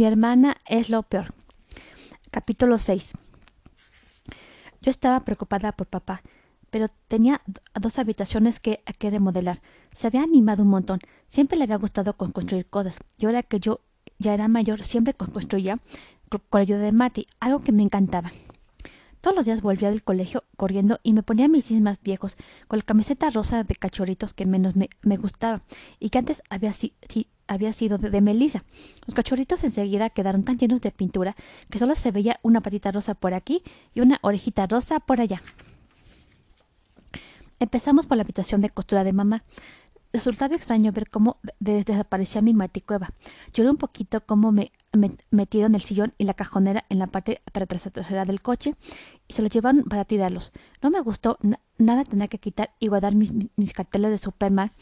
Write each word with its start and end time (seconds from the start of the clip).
Mi 0.00 0.06
hermana 0.06 0.56
es 0.66 0.88
lo 0.88 1.02
peor. 1.02 1.34
Capítulo 2.30 2.78
6. 2.78 3.12
Yo 4.80 4.90
estaba 4.90 5.26
preocupada 5.26 5.72
por 5.72 5.88
papá, 5.88 6.22
pero 6.70 6.86
tenía 7.06 7.42
dos 7.78 7.98
habitaciones 7.98 8.60
que, 8.60 8.82
que 8.98 9.10
remodelar. 9.10 9.60
Se 9.92 10.06
había 10.06 10.22
animado 10.22 10.62
un 10.62 10.70
montón. 10.70 11.00
Siempre 11.28 11.58
le 11.58 11.64
había 11.64 11.76
gustado 11.76 12.14
con 12.16 12.32
construir 12.32 12.64
cosas. 12.64 12.96
Y 13.18 13.26
ahora 13.26 13.42
que 13.42 13.60
yo 13.60 13.80
ya 14.18 14.32
era 14.32 14.48
mayor, 14.48 14.84
siempre 14.84 15.12
construía 15.12 15.78
con 16.30 16.40
la 16.50 16.60
ayuda 16.60 16.78
de 16.78 16.92
Marty, 16.92 17.26
algo 17.38 17.60
que 17.60 17.72
me 17.72 17.82
encantaba. 17.82 18.32
Todos 19.20 19.36
los 19.36 19.44
días 19.44 19.60
volvía 19.60 19.90
del 19.90 20.02
colegio 20.02 20.44
corriendo 20.56 20.98
y 21.02 21.12
me 21.12 21.22
ponía 21.22 21.46
mis 21.46 21.70
más 21.72 22.00
viejos 22.00 22.38
con 22.68 22.78
la 22.78 22.86
camiseta 22.86 23.28
rosa 23.28 23.64
de 23.64 23.76
cachorritos 23.76 24.32
que 24.32 24.46
menos 24.46 24.76
me, 24.76 24.88
me 25.02 25.18
gustaba 25.18 25.60
y 25.98 26.08
que 26.08 26.16
antes 26.16 26.42
había, 26.48 26.72
si, 26.72 26.94
había 27.50 27.72
sido 27.72 27.98
de, 27.98 28.10
de 28.10 28.20
Melissa. 28.20 28.64
Los 29.06 29.14
cachorritos 29.14 29.64
enseguida 29.64 30.08
quedaron 30.08 30.44
tan 30.44 30.56
llenos 30.56 30.80
de 30.80 30.90
pintura 30.92 31.36
que 31.68 31.78
solo 31.78 31.94
se 31.94 32.12
veía 32.12 32.38
una 32.42 32.60
patita 32.60 32.92
rosa 32.92 33.14
por 33.14 33.34
aquí 33.34 33.62
y 33.92 34.00
una 34.00 34.18
orejita 34.22 34.66
rosa 34.66 35.00
por 35.00 35.20
allá. 35.20 35.42
Empezamos 37.58 38.06
por 38.06 38.16
la 38.16 38.22
habitación 38.22 38.60
de 38.60 38.70
costura 38.70 39.04
de 39.04 39.12
mamá. 39.12 39.42
Resultaba 40.12 40.56
extraño 40.56 40.90
ver 40.92 41.10
cómo 41.10 41.38
desaparecía 41.60 42.40
mi 42.40 42.54
maticueva. 42.54 43.10
Lloré 43.52 43.70
un 43.70 43.76
poquito 43.76 44.20
cómo 44.24 44.50
me, 44.50 44.72
me 44.92 45.12
metido 45.30 45.66
en 45.66 45.74
el 45.74 45.82
sillón 45.82 46.14
y 46.18 46.24
la 46.24 46.34
cajonera 46.34 46.84
en 46.88 46.98
la 46.98 47.06
parte 47.06 47.42
trasera 47.52 48.24
del 48.24 48.40
coche 48.40 48.74
y 49.28 49.34
se 49.34 49.42
los 49.42 49.50
llevaron 49.50 49.84
para 49.84 50.04
tirarlos. 50.04 50.52
No 50.82 50.90
me 50.90 51.00
gustó 51.00 51.38
nada 51.78 52.04
tener 52.04 52.28
que 52.28 52.38
quitar 52.38 52.74
y 52.80 52.88
guardar 52.88 53.14
mis, 53.14 53.32
mis 53.56 53.72
carteles 53.72 54.10
de 54.10 54.18
Superman, 54.18 54.72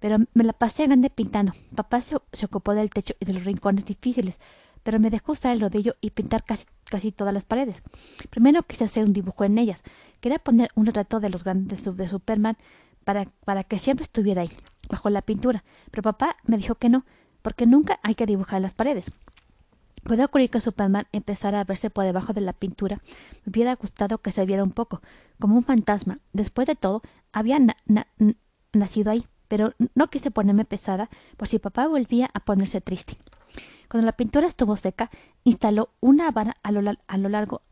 pero 0.00 0.18
me 0.34 0.44
la 0.44 0.52
pasé 0.52 0.86
grande 0.86 1.10
pintando. 1.10 1.52
Papá 1.74 2.00
se, 2.00 2.16
se, 2.32 2.46
ocupó 2.46 2.74
del 2.74 2.90
techo 2.90 3.14
y 3.20 3.24
de 3.24 3.34
los 3.34 3.44
rincones 3.44 3.86
difíciles, 3.86 4.38
pero 4.82 5.00
me 5.00 5.10
dejó 5.10 5.32
usar 5.32 5.52
el 5.52 5.60
rodillo 5.60 5.96
y 6.00 6.10
pintar 6.10 6.44
casi, 6.44 6.64
casi 6.84 7.12
todas 7.12 7.34
las 7.34 7.44
paredes. 7.44 7.82
Primero 8.30 8.62
quise 8.62 8.84
hacer 8.84 9.04
un 9.04 9.12
dibujo 9.12 9.44
en 9.44 9.58
ellas. 9.58 9.82
Quería 10.20 10.38
poner 10.38 10.70
un 10.74 10.86
retrato 10.86 11.20
de 11.20 11.30
los 11.30 11.44
grandes 11.44 11.84
de 11.96 12.08
Superman 12.08 12.56
para, 13.04 13.26
para 13.44 13.64
que 13.64 13.78
siempre 13.78 14.04
estuviera 14.04 14.42
ahí 14.42 14.50
bajo 14.88 15.10
la 15.10 15.22
pintura, 15.22 15.64
pero 15.90 16.02
papá 16.02 16.36
me 16.44 16.56
dijo 16.56 16.76
que 16.76 16.88
no, 16.88 17.04
porque 17.42 17.66
nunca 17.66 17.98
hay 18.02 18.14
que 18.14 18.26
dibujar 18.26 18.60
las 18.60 18.74
paredes. 18.74 19.12
Puede 20.04 20.24
ocurrir 20.24 20.50
que 20.50 20.60
Superman 20.60 21.06
empezara 21.10 21.60
a 21.60 21.64
verse 21.64 21.90
por 21.90 22.04
debajo 22.04 22.32
de 22.32 22.40
la 22.40 22.52
pintura. 22.52 23.00
Me 23.44 23.50
hubiera 23.50 23.74
gustado 23.74 24.18
que 24.18 24.30
se 24.30 24.46
viera 24.46 24.62
un 24.62 24.70
poco, 24.70 25.02
como 25.40 25.56
un 25.56 25.64
fantasma. 25.64 26.20
Después 26.32 26.68
de 26.68 26.76
todo, 26.76 27.02
había 27.32 27.58
na 27.58 27.76
na 27.86 28.06
nacido 28.72 29.10
ahí, 29.10 29.26
pero 29.48 29.74
no 29.94 30.08
quise 30.08 30.30
ponerme 30.30 30.64
pesada 30.64 31.08
por 31.36 31.48
si 31.48 31.58
papá 31.58 31.86
volvía 31.88 32.30
a 32.34 32.40
ponerse 32.40 32.80
triste. 32.80 33.18
Cuando 33.88 34.06
la 34.06 34.12
pintura 34.12 34.46
estuvo 34.46 34.76
seca, 34.76 35.10
instaló 35.44 35.90
una 36.00 36.30
vara 36.30 36.56
a 36.62 36.72
lo, 36.72 36.82
largo 36.82 37.62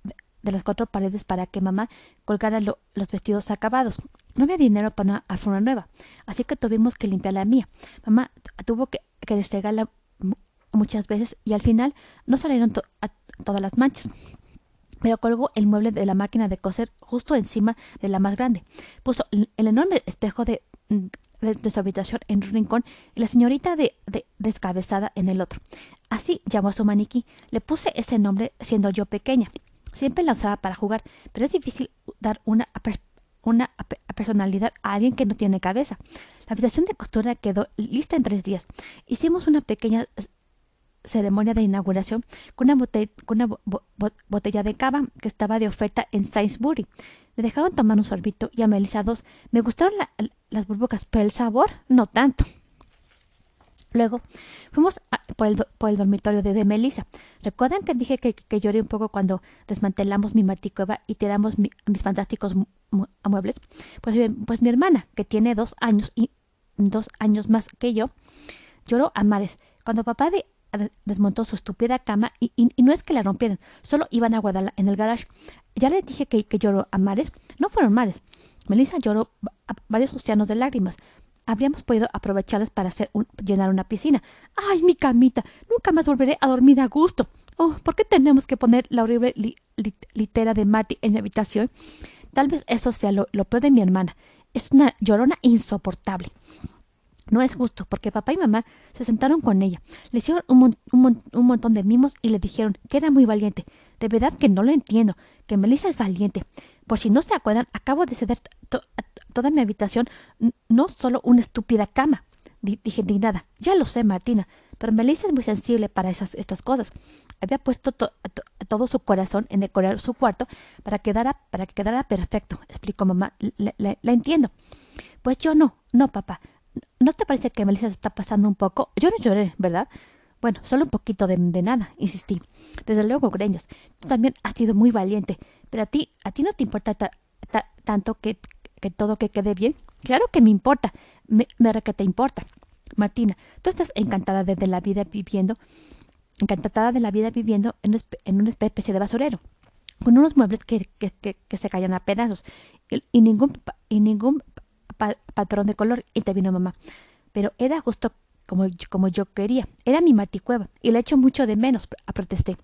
de, 0.43 0.53
las 0.53 0.63
cuatro 0.63 0.87
paredes 0.87 1.25
para 1.25 1.47
que 1.47 1.61
mamá 1.61 1.89
colgara 2.25 2.61
lo, 2.61 2.79
los 2.95 3.09
vestidos 3.09 3.51
acabados. 3.51 3.97
No 4.37 4.45
había 4.45 4.57
dinero 4.57 4.93
para 4.93 5.11
una 5.11 5.25
alfombra 5.29 5.61
nueva, 5.61 5.89
así 6.27 6.45
que 6.45 6.57
tuvimos 6.57 6.95
que 6.95 7.09
limpiar 7.09 7.35
la 7.35 7.45
mía. 7.45 7.69
Mamá 8.05 8.31
tuvo 8.65 8.87
que, 8.87 9.01
que 9.21 9.35
muchas 10.73 11.07
veces 11.07 11.37
y 11.45 11.53
al 11.53 11.63
final 11.63 11.95
no 12.27 12.37
salieron 12.37 12.73
todas 12.73 13.61
las 13.61 13.77
manchas. 13.77 14.09
Pero 15.01 15.19
colgó 15.19 15.51
el 15.55 15.67
mueble 15.67 15.93
de 15.93 16.07
la 16.07 16.15
máquina 16.15 16.49
de 16.49 16.57
coser 16.57 16.91
justo 17.01 17.35
encima 17.35 17.77
de 18.01 18.09
la 18.09 18.21
más 18.21 18.37
grande. 18.37 18.65
Puso 19.03 19.27
el 19.31 19.49
enorme 19.57 20.03
espejo 20.07 20.45
de, 20.45 20.63
de, 21.41 21.71
su 21.71 21.81
habitación 21.81 22.21
en 22.29 22.45
un 22.45 22.53
rincón 22.53 22.85
y 23.15 23.21
la 23.21 23.27
señorita 23.27 23.77
de, 23.77 23.97
de, 24.07 24.27
descabezada 24.39 25.13
en 25.15 25.29
el 25.29 25.41
otro. 25.41 25.61
Así 26.11 26.43
llamó 26.47 26.69
a 26.69 26.73
su 26.73 26.85
maniquí. 26.85 27.27
Le 27.51 27.61
puse 27.61 27.93
ese 27.95 28.19
nombre 28.19 28.53
siendo 28.61 28.91
yo 28.91 29.07
pequeña. 29.07 29.51
Siempre 29.93 30.25
la 30.25 30.33
usaba 30.33 30.57
para 30.57 30.75
jugar, 30.75 31.03
pero 31.33 31.47
es 31.47 31.53
difícil 31.53 31.91
dar 32.21 32.41
una 32.45 32.69
una 33.45 33.71
personalidad 34.15 34.73
a 34.83 34.95
alguien 34.95 35.15
que 35.15 35.27
no 35.27 35.35
tiene 35.35 35.61
cabeza. 35.61 35.99
La 36.47 36.55
habitación 36.55 36.85
de 36.85 36.95
costura 36.95 37.35
quedó 37.35 37.69
lista 37.77 38.17
en 38.17 38.23
tres 38.23 38.43
días. 38.43 38.67
Hicimos 39.07 39.47
una 39.47 39.61
pequeña 39.61 40.07
ceremonia 41.05 41.55
de 41.55 41.63
inauguración 41.63 42.25
con 42.55 42.67
una, 42.67 42.77
botella, 42.77 43.13
bo 43.47 43.61
bo 43.97 44.11
botella 44.29 44.63
de 44.63 44.75
cava 44.75 45.07
que 45.21 45.29
estaba 45.29 45.59
de 45.59 45.69
oferta 45.69 46.09
en 46.13 46.25
Sainsbury. 46.27 46.87
Me 47.37 47.43
dejaron 47.43 47.75
tomar 47.75 47.99
un 47.99 48.05
sorbito 48.05 48.51
y 48.53 48.63
a 48.63 48.69
Melissa 48.69 49.03
dos. 49.03 49.25
Me 49.51 49.61
gustaron 49.61 49.95
la, 49.99 50.11
las 50.51 50.67
burbujas, 50.67 51.05
pero 51.05 51.25
el 51.25 51.31
sabor 51.31 51.71
no 51.89 52.07
tanto. 52.07 52.45
Luego 53.95 54.21
fuimos 54.73 55.01
por, 55.37 55.47
el, 55.47 55.97
dormitorio 55.97 56.43
de, 56.43 56.65
Melissa. 56.65 57.07
¿Recuerdan 57.43 57.83
que 57.83 57.95
dije 57.95 58.19
que, 58.19 58.61
lloré 58.61 58.81
un 58.81 58.89
poco 58.89 59.09
cuando 59.09 59.41
desmantelamos 59.69 60.35
mi 60.35 60.43
maticueva 60.43 61.01
y 61.07 61.15
tiramos 61.15 61.59
mi, 61.59 61.71
mis 61.87 62.03
fantásticos 62.03 62.55
muebles? 63.23 63.55
Pues 64.01 64.17
bien, 64.17 64.45
pues 64.47 64.63
mi 64.63 64.69
hermana, 64.69 65.07
que 65.15 65.25
tiene 65.25 65.55
dos 65.55 65.77
años 65.81 66.11
y 66.17 66.31
dos 66.77 67.09
años 67.21 67.49
más 67.49 67.69
que 67.79 67.95
yo, 67.95 68.11
lloró 68.87 69.13
a 69.15 69.23
mares. 69.23 69.59
Cuando 69.85 70.03
papá 70.03 70.31
de, 70.31 70.45
desmontó 71.05 71.45
su 71.45 71.57
estúpida 71.57 71.99
cama 71.99 72.33
y, 72.41 72.53
no 72.83 72.93
es 72.93 73.03
que 73.03 73.15
la 73.15 73.23
rompieran, 73.23 73.61
solo 73.83 74.07
iban 74.11 74.35
a 74.35 74.39
guardarla 74.39 74.73
en 74.77 74.89
el 74.89 74.97
garage. 74.97 75.27
Ya 75.75 75.91
les 75.91 76.05
dije 76.05 76.27
que, 76.27 76.47
lloró 76.59 76.89
a 76.91 76.99
mares. 76.99 77.33
No 77.59 77.69
fueron 77.69 77.93
mares. 77.93 78.23
Melissa 78.69 78.99
lloró 78.99 79.31
varios 79.89 80.15
océanos 80.15 80.49
de 80.49 80.55
lágrimas. 80.55 80.97
Habríamos 81.47 81.83
podido 81.83 82.09
aprovecharlas 82.13 82.71
para 82.71 82.89
hacer 82.89 83.11
un, 83.13 83.27
llenar 83.45 83.71
una 83.71 83.85
piscina. 83.85 84.23
¡Ay, 84.71 84.83
mi 84.83 84.95
camita! 84.95 85.45
Nunca 85.71 85.93
más 85.93 86.07
volveré 86.07 86.39
a 86.41 86.49
dormir 86.49 86.81
a 86.81 86.89
gusto. 86.89 87.29
Oh, 87.57 87.77
¿por 87.83 87.95
qué 87.95 88.05
tenemos 88.05 88.47
que 88.47 88.57
poner 88.57 88.87
la 88.89 89.03
horrible 89.03 89.33
li, 89.37 89.57
litera 90.15 90.55
de 90.55 90.65
Marty 90.65 90.99
en 91.03 91.13
mi 91.13 91.19
habitación? 91.19 91.71
Tal 92.33 92.49
vez 92.49 92.65
eso 92.67 92.93
sea 92.93 93.13
lo, 93.13 93.29
lo 93.33 93.45
peor 93.45 93.63
de 93.63 93.71
mi 93.71 93.81
hermana. 93.83 94.17
Es 94.55 94.71
una 94.73 94.95
llorona 95.01 95.39
insoportable. 95.43 96.31
No 97.35 97.43
es 97.43 97.57
justo, 97.57 97.85
porque 97.85 98.13
papá 98.13 98.33
y 98.33 98.37
mamá 98.37 98.65
se 98.93 99.05
sentaron 99.05 99.41
con 99.41 99.61
ella, 99.61 99.83
le 100.13 100.19
hicieron 100.19 100.45
un, 100.47 100.77
un, 100.93 101.21
un, 101.33 101.47
montón 101.47 101.75
de 101.75 101.83
mimos 101.83 102.15
y 102.23 102.29
le 102.29 102.39
dijeron 102.39 102.79
que 102.89 102.97
era 102.97 103.11
muy 103.11 103.27
valiente. 103.27 103.65
De 103.99 104.07
verdad 104.07 104.35
que 104.35 104.49
no 104.49 104.63
lo 104.63 104.71
entiendo, 104.71 105.17
que 105.49 105.57
Melissa 105.57 105.89
es 105.89 105.99
valiente. 105.99 106.45
Por 106.87 107.01
si 107.01 107.11
no 107.11 107.23
se 107.23 107.35
acuerdan, 107.35 107.67
acabo 107.73 108.07
de 108.07 108.15
ceder 108.15 108.39
to 108.69 108.83
toda 109.33 109.51
mi 109.51 109.61
habitación, 109.61 110.09
no 110.69 110.89
solo 110.89 111.21
una 111.25 111.41
estúpida 111.41 111.89
cama. 111.89 112.23
D 112.63 112.79
dije 112.85 113.01
indignada. 113.01 113.47
Ya 113.59 113.75
lo 113.75 113.85
sé, 113.85 114.05
Martina, 114.05 114.47
pero 114.79 114.93
Melissa 114.93 115.27
es 115.27 115.33
muy 115.33 115.43
sensible 115.43 115.89
para 115.89 116.11
esas, 116.11 116.37
estas 116.37 116.63
cosas. 116.63 116.93
Había 117.41 117.59
puesto 117.59 117.91
to 117.91 118.13
to 118.33 118.43
todo 118.69 118.87
su 118.87 119.01
corazón 119.01 119.47
en 119.49 119.59
decorar 119.59 119.99
su 119.99 120.15
cuarto 120.15 120.47
para, 120.85 121.01
quedara, 121.01 121.41
para 121.51 121.67
que 121.67 121.75
quedara 121.75 122.05
perfecto, 122.05 122.61
explicó 122.69 123.05
mamá. 123.07 123.35
La 123.57 124.13
entiendo. 124.13 124.53
Pues 125.23 125.39
yo 125.39 125.57
no, 125.57 125.75
no, 125.93 126.09
papá. 126.13 126.41
¿No 127.01 127.13
te 127.13 127.27
parece 127.27 127.51
que 127.51 127.65
Melissa 127.65 127.87
se 127.87 127.93
está 127.93 128.11
pasando 128.11 128.49
un 128.49 128.55
poco? 128.55 128.91
Yo 128.97 129.11
no 129.11 129.17
lloré, 129.23 129.55
¿verdad? 129.59 129.89
Bueno, 130.41 130.61
solo 130.63 130.85
un 130.85 130.91
poquito 130.91 131.27
de, 131.27 131.39
nada, 131.39 131.91
insistí. 131.97 132.43
Desde 132.85 133.05
luego, 133.05 133.31
Greñas, 133.31 133.67
tú 133.99 134.09
también 134.09 134.35
has 134.43 134.53
sido 134.53 134.75
muy 134.75 134.91
valiente, 134.91 135.39
pero 135.71 135.85
a 135.85 135.87
ti, 135.87 136.11
a 136.25 136.33
ti 136.33 136.43
no 136.43 136.53
te 136.53 136.65
importa 136.65 136.95
ta, 136.95 137.11
ta, 137.51 137.71
tanto 137.85 138.15
que, 138.15 138.39
que 138.81 138.91
todo 138.91 139.17
que 139.17 139.31
quede 139.31 139.55
bien. 139.55 139.75
Claro 140.03 140.27
que 140.31 140.43
me 140.43 140.51
importa, 140.51 140.93
me, 141.27 141.47
me 141.59 141.73
que 141.81 141.95
te 141.95 142.05
importa. 142.05 142.45
Martina, 142.97 143.37
tú 143.63 143.71
estás 143.71 143.91
encantada 143.95 144.45
de, 144.45 144.67
la 144.67 144.81
vida 144.81 145.05
viviendo, 145.05 145.55
encantada 146.41 146.93
de 146.93 147.01
la 147.01 147.11
vida 147.11 147.31
viviendo 147.31 147.77
en, 147.83 147.97
en 148.25 148.41
una 148.41 148.51
especie 148.51 148.93
de 148.93 149.01
basurero, 149.01 149.41
con 150.05 150.19
unos 150.19 150.37
muebles 150.37 150.61
que, 150.65 150.89
que, 150.99 151.11
que, 151.11 151.57
se 151.57 151.71
callan 151.71 151.95
a 151.95 152.01
pedazos 152.01 152.45
y, 152.91 153.03
y 153.13 153.23
ningún, 153.23 153.53
y 153.89 154.01
ningún 154.01 154.43
pa 154.97 155.17
patrón 155.35 155.67
de 155.67 155.75
color, 155.75 156.05
intervino 156.15 156.53
mamá. 156.53 156.75
Pero 157.33 157.53
era 157.59 157.81
justo 157.81 158.13
como, 158.47 158.67
como 158.91 159.09
yo 159.09 159.27
quería. 159.27 159.69
Era 159.85 160.01
mi 160.01 160.15
maticueva 160.15 160.69
y 160.83 160.91
la 160.91 161.01
echo 161.01 161.17
mucho 161.17 161.47
de 161.47 161.57
menos, 161.57 161.89
protesté. 162.15 162.57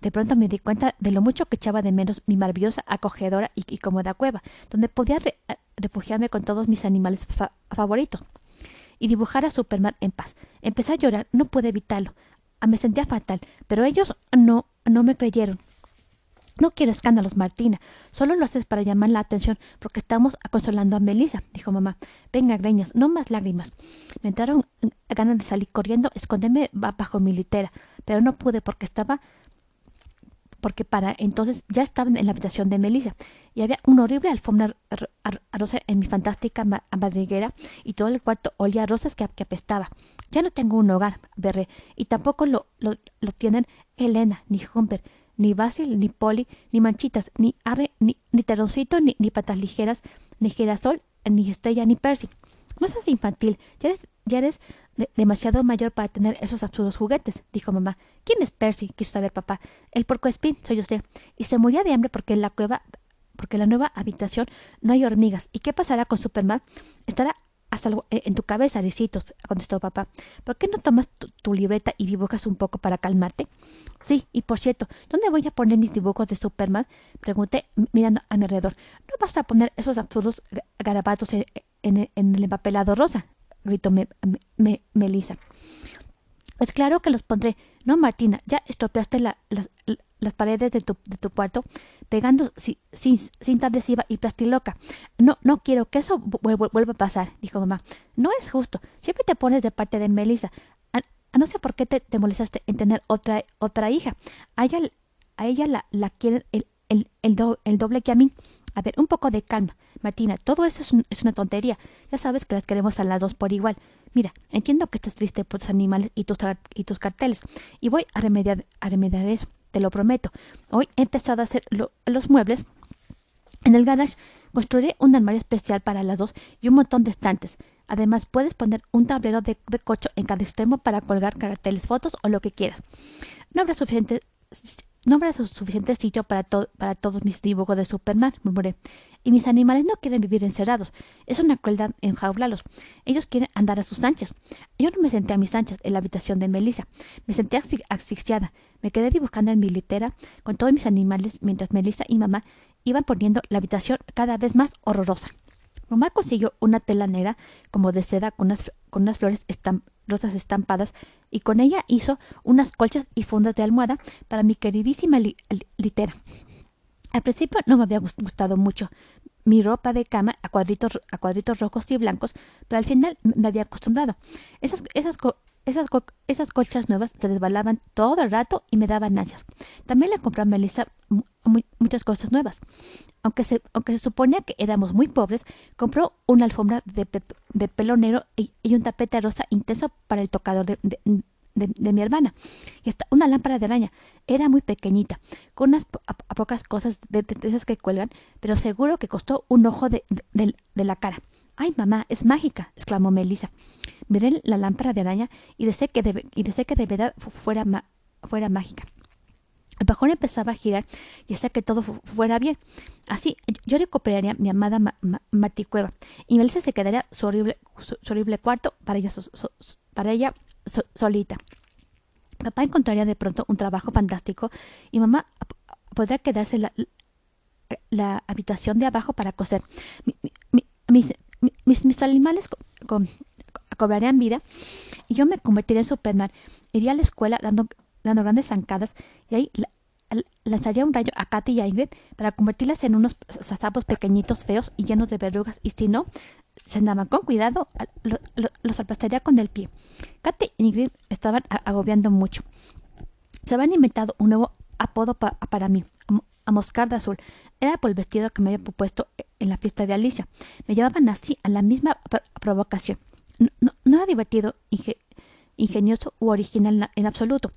De 0.00 0.12
pronto 0.12 0.36
me 0.36 0.48
di 0.48 0.58
cuenta 0.58 0.94
de 1.00 1.10
lo 1.10 1.22
mucho 1.22 1.46
que 1.46 1.56
echaba 1.56 1.82
de 1.82 1.90
menos 1.90 2.22
mi 2.26 2.36
maravillosa, 2.36 2.84
acogedora 2.86 3.50
y, 3.54 3.78
cómoda 3.78 4.14
cueva, 4.14 4.42
donde 4.70 4.88
podía 4.88 5.18
re 5.18 5.38
refugiarme 5.76 6.28
con 6.28 6.44
todos 6.44 6.68
mis 6.68 6.84
animales 6.84 7.26
fa 7.26 7.52
favoritos 7.70 8.22
y 9.00 9.08
dibujar 9.08 9.44
a 9.44 9.50
Superman 9.50 9.96
en 10.00 10.12
paz. 10.12 10.36
Empecé 10.60 10.92
a 10.92 10.96
llorar, 10.96 11.26
no 11.32 11.46
pude 11.46 11.68
evitarlo. 11.68 12.14
Me 12.68 12.76
sentía 12.76 13.06
fatal, 13.06 13.40
pero 13.66 13.84
ellos 13.84 14.14
no, 14.30 14.66
no 14.84 15.02
me 15.02 15.16
creyeron. 15.16 15.58
No 16.60 16.70
quiero 16.70 16.92
escándalos, 16.92 17.36
Martina. 17.36 17.80
Solo 18.10 18.36
lo 18.36 18.44
haces 18.44 18.66
para 18.66 18.82
llamar 18.82 19.10
la 19.10 19.20
atención 19.20 19.58
porque 19.78 20.00
estamos 20.00 20.36
consolando 20.50 20.96
a 20.96 21.00
Melissa, 21.00 21.42
dijo 21.52 21.72
mamá. 21.72 21.96
Venga, 22.32 22.56
greñas, 22.56 22.94
no 22.94 23.08
más 23.08 23.30
lágrimas. 23.30 23.72
Me 24.22 24.28
entraron 24.28 24.66
ganas 25.08 25.38
de 25.38 25.44
salir 25.44 25.68
corriendo, 25.68 26.10
esconderme 26.14 26.70
bajo 26.72 27.20
mi 27.20 27.32
litera, 27.32 27.72
pero 28.04 28.20
no 28.20 28.36
pude 28.36 28.60
porque 28.60 28.86
estaba 28.86 29.20
porque 30.62 30.84
para 30.84 31.12
entonces 31.18 31.64
ya 31.68 31.82
estaban 31.82 32.16
en 32.16 32.24
la 32.24 32.30
habitación 32.30 32.70
de 32.70 32.78
Melissa 32.78 33.16
y 33.52 33.62
había 33.62 33.80
una 33.84 34.04
horrible 34.04 34.30
alfombra 34.30 34.76
rosa 35.52 35.80
en 35.88 35.98
mi 35.98 36.06
fantástica 36.06 36.64
madriguera 36.64 37.52
y 37.82 37.94
todo 37.94 38.08
el 38.08 38.22
cuarto 38.22 38.54
olía 38.58 38.84
a 38.84 38.86
rosas 38.86 39.16
que, 39.16 39.24
apestaba. 39.24 39.90
Ya 40.30 40.40
no 40.40 40.52
tengo 40.52 40.76
un 40.76 40.88
hogar, 40.92 41.18
berré, 41.36 41.68
y 41.96 42.04
tampoco 42.04 42.46
lo, 42.46 42.68
lo, 42.78 42.96
tienen 43.36 43.66
Elena, 43.96 44.44
ni 44.48 44.62
Humber, 44.72 45.02
ni 45.36 45.54
Basil, 45.54 45.98
ni 45.98 46.08
Polly, 46.08 46.46
ni 46.70 46.80
Manchitas, 46.80 47.30
ni 47.38 47.54
Arre, 47.64 47.92
ni, 48.00 48.16
ni 48.32 48.44
ni, 49.02 49.16
ni 49.18 49.30
Patas 49.30 49.58
Ligeras, 49.58 50.02
ni 50.38 50.50
Girasol, 50.50 51.02
ni 51.24 51.50
Estrella, 51.50 51.86
ni 51.86 51.96
Percy. 51.96 52.28
No 52.80 52.88
seas 52.88 53.06
infantil, 53.08 53.58
ya 53.80 53.90
eres, 53.90 54.06
ya 54.24 54.38
eres 54.38 54.60
demasiado 55.16 55.62
mayor 55.64 55.92
para 55.92 56.08
tener 56.08 56.36
esos 56.40 56.62
absurdos 56.62 56.96
juguetes, 56.96 57.42
dijo 57.52 57.72
mamá. 57.72 57.98
¿Quién 58.24 58.42
es 58.42 58.50
Percy? 58.50 58.88
quiso 58.88 59.12
saber 59.12 59.32
papá. 59.32 59.60
El 59.90 60.04
porco 60.04 60.28
espín, 60.28 60.56
soy 60.62 60.80
usted. 60.80 61.02
Y 61.36 61.44
se 61.44 61.58
moría 61.58 61.82
de 61.82 61.92
hambre 61.92 62.10
porque 62.10 62.34
en 62.34 62.40
la 62.40 62.50
cueva, 62.50 62.82
porque 63.36 63.56
en 63.56 63.60
la 63.60 63.66
nueva 63.66 63.92
habitación 63.94 64.46
no 64.80 64.92
hay 64.92 65.04
hormigas. 65.04 65.48
¿Y 65.52 65.60
qué 65.60 65.72
pasará 65.72 66.04
con 66.04 66.18
Superman? 66.18 66.62
Estará 67.06 67.36
hasta 67.72 67.88
eh, 68.10 68.22
en 68.26 68.34
tu 68.34 68.42
cabeza, 68.42 68.80
Aricitos, 68.80 69.34
contestó 69.48 69.80
papá. 69.80 70.06
¿Por 70.44 70.56
qué 70.56 70.68
no 70.68 70.76
tomas 70.76 71.08
tu, 71.42 71.54
libreta 71.54 71.94
y 71.96 72.04
dibujas 72.04 72.46
un 72.46 72.54
poco 72.54 72.76
para 72.76 72.98
calmarte? 72.98 73.48
Sí, 74.02 74.26
y 74.30 74.42
por 74.42 74.60
cierto, 74.60 74.88
¿dónde 75.08 75.30
voy 75.30 75.46
a 75.46 75.50
poner 75.50 75.78
mis 75.78 75.90
dibujos 75.90 76.26
de 76.28 76.36
Superman? 76.36 76.86
Pregunté 77.18 77.64
mirando 77.92 78.20
a 78.28 78.36
mi 78.36 78.44
alrededor. 78.44 78.76
¿No 79.08 79.14
vas 79.18 79.34
a 79.38 79.44
poner 79.44 79.72
esos 79.76 79.96
absurdos 79.96 80.42
garabatos 80.78 81.30
en, 81.32 81.48
el 81.82 82.44
empapelado 82.44 82.94
rosa? 82.94 83.24
gritó 83.64 83.90
me, 83.90 84.06
Melissa. 84.92 85.38
Pues 86.58 86.72
claro 86.72 87.00
que 87.00 87.08
los 87.08 87.22
pondré. 87.22 87.56
No, 87.86 87.96
Martina, 87.96 88.42
ya 88.44 88.62
estropeaste 88.66 89.18
las 90.22 90.32
paredes 90.32 90.72
de 90.72 90.80
tu, 90.80 90.96
de 91.04 91.16
tu 91.16 91.30
cuarto 91.30 91.64
pegando 92.08 92.52
cinta 92.92 93.66
adhesiva 93.66 94.04
y 94.08 94.18
plastiloca. 94.18 94.76
No, 95.18 95.38
no 95.42 95.62
quiero 95.62 95.86
que 95.86 95.98
eso 95.98 96.18
vuelva 96.18 96.92
a 96.92 96.94
pasar, 96.94 97.30
dijo 97.40 97.58
mamá. 97.58 97.82
No 98.16 98.30
es 98.38 98.50
justo. 98.50 98.80
Siempre 99.00 99.24
te 99.26 99.34
pones 99.34 99.62
de 99.62 99.70
parte 99.70 99.98
de 99.98 100.08
Melissa. 100.08 100.52
A, 100.92 101.00
no 101.38 101.46
sé 101.46 101.58
por 101.58 101.74
qué 101.74 101.86
te, 101.86 102.00
te, 102.00 102.18
molestaste 102.18 102.62
en 102.66 102.76
tener 102.76 103.02
otra, 103.06 103.44
otra 103.58 103.90
hija. 103.90 104.16
A 104.56 104.66
ella, 104.66 104.78
a 105.38 105.46
ella 105.46 105.66
la, 105.66 105.86
la 105.90 106.10
quieren 106.10 106.44
el, 106.52 106.66
el, 106.88 107.08
el 107.22 107.78
doble 107.78 108.02
que 108.02 108.12
a 108.12 108.14
mí. 108.14 108.30
A 108.74 108.82
ver, 108.82 108.94
un 108.98 109.06
poco 109.06 109.30
de 109.30 109.42
calma. 109.42 109.76
Martina, 110.02 110.36
todo 110.36 110.64
eso 110.64 110.82
es, 110.82 111.22
una 111.22 111.32
tontería. 111.32 111.78
Ya 112.10 112.18
sabes 112.18 112.44
que 112.44 112.56
las 112.56 112.66
queremos 112.66 112.98
a 113.00 113.04
las 113.04 113.20
dos 113.20 113.34
por 113.34 113.52
igual. 113.52 113.76
Mira, 114.14 114.34
entiendo 114.50 114.86
que 114.88 114.98
estás 114.98 115.14
triste 115.14 115.44
por 115.44 115.60
tus 115.60 115.70
animales 115.70 116.10
y 116.14 116.24
tus, 116.24 116.36
y 116.74 116.84
tus 116.84 116.98
carteles. 116.98 117.40
Y 117.80 117.88
voy 117.88 118.06
a 118.12 118.20
remediar, 118.20 118.66
a 118.80 118.88
remediar 118.88 119.24
eso. 119.26 119.46
Te 119.72 119.80
lo 119.80 119.90
prometo. 119.90 120.30
Hoy 120.70 120.88
he 120.96 121.02
empezado 121.02 121.40
a 121.40 121.44
hacer 121.44 121.64
los 122.06 122.30
muebles. 122.30 122.66
En 123.64 123.74
el 123.74 123.84
garage 123.84 124.16
construiré 124.52 124.96
un 124.98 125.16
armario 125.16 125.38
especial 125.38 125.80
para 125.80 126.02
las 126.02 126.18
dos 126.18 126.34
y 126.60 126.68
un 126.68 126.74
montón 126.74 127.04
de 127.04 127.10
estantes. 127.10 127.56
Además, 127.88 128.26
puedes 128.26 128.54
poner 128.54 128.82
un 128.92 129.06
tablero 129.06 129.40
de, 129.40 129.58
de 129.66 129.78
cocho 129.78 130.10
en 130.14 130.26
cada 130.26 130.42
extremo 130.42 130.78
para 130.78 131.00
colgar 131.00 131.36
carteles, 131.36 131.86
fotos 131.86 132.16
o 132.22 132.28
lo 132.28 132.40
que 132.40 132.52
quieras. 132.52 132.82
No 133.52 133.62
habrá 133.62 133.74
suficiente 133.74 134.20
no 135.04 135.16
habrá 135.16 135.32
suficiente 135.32 135.96
sitio 135.96 136.22
para, 136.22 136.44
para 136.44 136.94
todos 136.94 137.24
mis 137.24 137.42
dibujos 137.42 137.76
de 137.76 137.84
Superman, 137.84 138.34
murmuré. 138.44 138.76
Y 139.24 139.32
mis 139.32 139.48
animales 139.48 139.84
no 139.84 139.94
quieren 140.00 140.20
vivir 140.20 140.44
encerrados. 140.44 140.92
Es 141.26 141.40
una 141.40 141.56
crueldad 141.56 141.90
enjaularlos. 142.02 142.62
Ellos 143.04 143.26
quieren 143.26 143.48
andar 143.54 143.80
a 143.80 143.82
sus 143.82 144.04
anchas. 144.04 144.34
Yo 144.78 144.90
no 144.90 145.02
me 145.02 145.10
senté 145.10 145.32
a 145.32 145.38
mis 145.38 145.56
anchas 145.56 145.80
en 145.82 145.92
la 145.92 145.98
habitación 145.98 146.38
de 146.38 146.46
Melissa. 146.46 146.86
Me 147.26 147.34
senté 147.34 147.60
asfixiada. 147.88 148.52
Me 148.82 148.90
quedé 148.90 149.10
dibujando 149.10 149.50
en 149.52 149.60
mi 149.60 149.68
litera 149.68 150.14
con 150.42 150.56
todos 150.56 150.72
mis 150.72 150.86
animales 150.86 151.38
mientras 151.40 151.72
Melissa 151.72 152.04
y 152.06 152.18
mamá 152.18 152.44
iban 152.84 153.04
poniendo 153.04 153.40
la 153.48 153.58
habitación 153.58 153.98
cada 154.14 154.36
vez 154.36 154.54
más 154.54 154.70
horrorosa. 154.82 155.28
Mamá 155.88 156.10
consiguió 156.10 156.54
una 156.58 156.80
tela 156.80 157.06
negra 157.06 157.36
como 157.70 157.92
de 157.92 158.02
seda 158.02 158.30
con 158.30 158.48
unas, 158.48 158.72
con 158.90 159.02
unas 159.02 159.18
flores 159.18 159.46
rosas 160.06 160.34
estampadas 160.34 160.94
y 161.30 161.40
con 161.40 161.60
ella 161.60 161.84
hizo 161.86 162.18
unas 162.42 162.72
colchas 162.72 163.06
y 163.14 163.22
fundas 163.22 163.54
de 163.54 163.62
almohada 163.62 163.98
para 164.28 164.42
mi 164.42 164.54
queridísima 164.54 165.18
litera. 165.76 166.16
Al 167.12 167.22
principio 167.22 167.60
no 167.66 167.76
me 167.76 167.84
había 167.84 167.98
gustado 167.98 168.56
mucho 168.56 168.90
mi 169.44 169.62
ropa 169.62 169.92
de 169.92 170.04
cama 170.04 170.36
a 170.42 170.48
cuadritos, 170.48 171.00
a 171.10 171.18
cuadritos 171.18 171.58
rojos 171.58 171.90
y 171.90 171.96
blancos, 171.98 172.32
pero 172.68 172.78
al 172.78 172.84
final 172.84 173.18
me 173.22 173.48
había 173.48 173.62
acostumbrado. 173.62 174.16
Esas, 174.60 174.82
esas, 174.94 175.16
esas, 175.64 175.86
esas 176.26 176.50
colchas 176.50 176.88
nuevas 176.88 177.12
se 177.18 177.28
resbalaban 177.28 177.80
todo 177.94 178.22
el 178.22 178.30
rato 178.30 178.64
y 178.70 178.76
me 178.76 178.86
daban 178.86 179.18
ansias. 179.18 179.44
También 179.86 180.10
le 180.10 180.18
compré 180.18 180.42
a 180.42 180.46
Melissa 180.46 180.88
muchas 181.78 182.04
cosas 182.04 182.32
nuevas. 182.32 182.60
Aunque 183.22 183.44
se, 183.44 183.62
aunque 183.72 183.92
se 183.92 183.98
suponía 183.98 184.40
que 184.40 184.54
éramos 184.58 184.92
muy 184.92 185.08
pobres, 185.08 185.42
compró 185.76 186.14
una 186.26 186.44
alfombra 186.44 186.82
de, 186.84 187.06
de 187.52 187.68
pelo 187.68 187.96
negro 187.96 188.24
y, 188.36 188.52
un 188.64 188.82
tapete 188.82 189.20
rosa 189.20 189.44
intenso 189.50 189.90
para 190.08 190.22
el 190.22 190.30
tocador 190.30 190.66
de, 190.66 190.78
de, 191.54 191.92
mi 191.92 192.02
hermana. 192.02 192.34
Y 192.82 192.90
hasta 192.90 193.06
una 193.10 193.26
lámpara 193.26 193.58
de 193.58 193.66
araña. 193.66 193.92
Era 194.26 194.48
muy 194.48 194.62
pequeñita, 194.62 195.20
con 195.54 195.70
unas 195.70 195.86
pocas 196.36 196.62
cosas 196.64 196.98
de, 197.08 197.24
esas 197.42 197.64
que 197.64 197.76
cuelgan, 197.76 198.10
pero 198.40 198.56
seguro 198.56 198.98
que 198.98 199.08
costó 199.08 199.44
un 199.48 199.66
ojo 199.66 199.88
de, 199.88 200.04
la 200.74 200.96
cara. 200.96 201.20
¡Ay, 201.56 201.74
mamá, 201.76 202.06
es 202.08 202.24
mágica! 202.24 202.72
exclamó 202.76 203.10
Melissa. 203.10 203.50
Miré 204.12 204.42
la 204.44 204.58
lámpara 204.58 204.92
de 204.92 205.00
araña 205.00 205.30
y 205.56 205.64
deseé 205.64 205.88
que 205.88 206.02
de, 206.02 206.26
y 206.34 206.44
que 206.44 206.74
de 206.74 206.86
verdad 206.86 207.14
fuera, 207.16 207.64
fuera 208.22 208.48
mágica. 208.50 208.84
El 209.80 209.86
bajón 209.86 210.10
empezaba 210.10 210.52
a 210.52 210.54
girar 210.54 210.84
y 211.26 211.34
hacía 211.34 211.48
que 211.48 211.62
todo 211.62 211.82
fuera 211.82 212.38
bien. 212.38 212.58
Así, 213.08 213.38
yo 213.64 213.78
recuperaría 213.78 214.34
mi 214.34 214.50
amada 214.50 214.78
Maticueva 215.30 215.94
y 216.26 216.36
Melissa 216.36 216.60
se 216.60 216.74
quedaría 216.74 217.06
su 217.10 217.26
horrible, 217.26 217.56
horrible 218.08 218.38
cuarto 218.38 218.74
para 218.84 218.98
ella, 218.98 219.10
para 219.94 220.12
ella 220.12 220.34
solita. 220.94 221.38
Papá 222.36 222.64
encontraría 222.64 223.06
de 223.06 223.16
pronto 223.16 223.46
un 223.48 223.56
trabajo 223.56 223.92
fantástico 223.92 224.50
y 224.90 225.00
mamá 225.00 225.26
podría 225.94 226.18
quedarse 226.18 226.58
la, 226.58 226.72
la 227.88 228.22
habitación 228.26 228.78
de 228.78 228.86
abajo 228.86 229.14
para 229.14 229.32
coser. 229.32 229.62
mis, 230.88 231.12
mis, 231.64 232.02
animales 232.02 232.48
cobrarían 233.82 234.20
vida 234.20 234.42
y 235.08 235.14
yo 235.14 235.26
me 235.26 235.38
convertiría 235.38 235.80
en 235.80 235.88
Superman. 235.88 236.30
Iría 236.72 236.92
a 236.92 236.94
la 236.94 237.02
escuela 237.02 237.38
dando 237.42 237.66
dando 238.04 238.22
grandes 238.22 238.46
zancadas, 238.46 238.94
y 239.30 239.34
ahí 239.36 239.50
lanzaría 240.44 240.84
un 240.84 240.92
rayo 240.92 241.12
a 241.16 241.26
Katy 241.26 241.52
y 241.52 241.60
a 241.60 241.66
Ingrid 241.66 241.88
para 242.16 242.32
convertirlas 242.32 242.84
en 242.84 242.94
unos 242.94 243.16
sapos 243.40 243.84
pequeñitos, 243.84 244.44
feos 244.44 244.72
y 244.76 244.84
llenos 244.84 245.08
de 245.08 245.18
verrugas, 245.18 245.60
y 245.62 245.70
si 245.70 245.88
no, 245.88 246.06
se 246.66 246.78
andaban 246.78 247.06
con 247.06 247.20
cuidado, 247.20 247.68
los 248.62 248.80
aplastaría 248.80 249.20
con 249.20 249.38
el 249.38 249.48
pie. 249.48 249.68
Katy 250.22 250.50
y 250.58 250.66
Ingrid 250.66 250.90
estaban 251.08 251.42
agobiando 251.64 252.10
mucho. 252.10 252.42
Se 253.44 253.54
habían 253.54 253.72
inventado 253.72 254.14
un 254.18 254.30
nuevo 254.30 254.52
apodo 254.78 255.14
para 255.14 255.68
mí, 255.68 255.84
a 256.44 256.52
Moscarda 256.52 256.96
Azul. 256.96 257.16
Era 257.60 257.76
por 257.78 257.90
el 257.90 257.94
vestido 257.94 258.30
que 258.30 258.42
me 258.42 258.52
había 258.52 258.64
puesto 258.64 259.06
en 259.38 259.48
la 259.48 259.58
fiesta 259.58 259.86
de 259.86 259.94
Alicia. 259.94 260.26
Me 260.66 260.74
llamaban 260.74 261.08
así 261.08 261.38
a 261.44 261.48
la 261.48 261.62
misma 261.62 261.98
provocación. 262.40 262.98
No, 263.60 263.72
era 263.84 264.06
divertido, 264.06 264.54
ingenioso 265.56 266.14
u 266.18 266.30
original 266.30 266.90
en 266.94 267.06
absoluto 267.06 267.52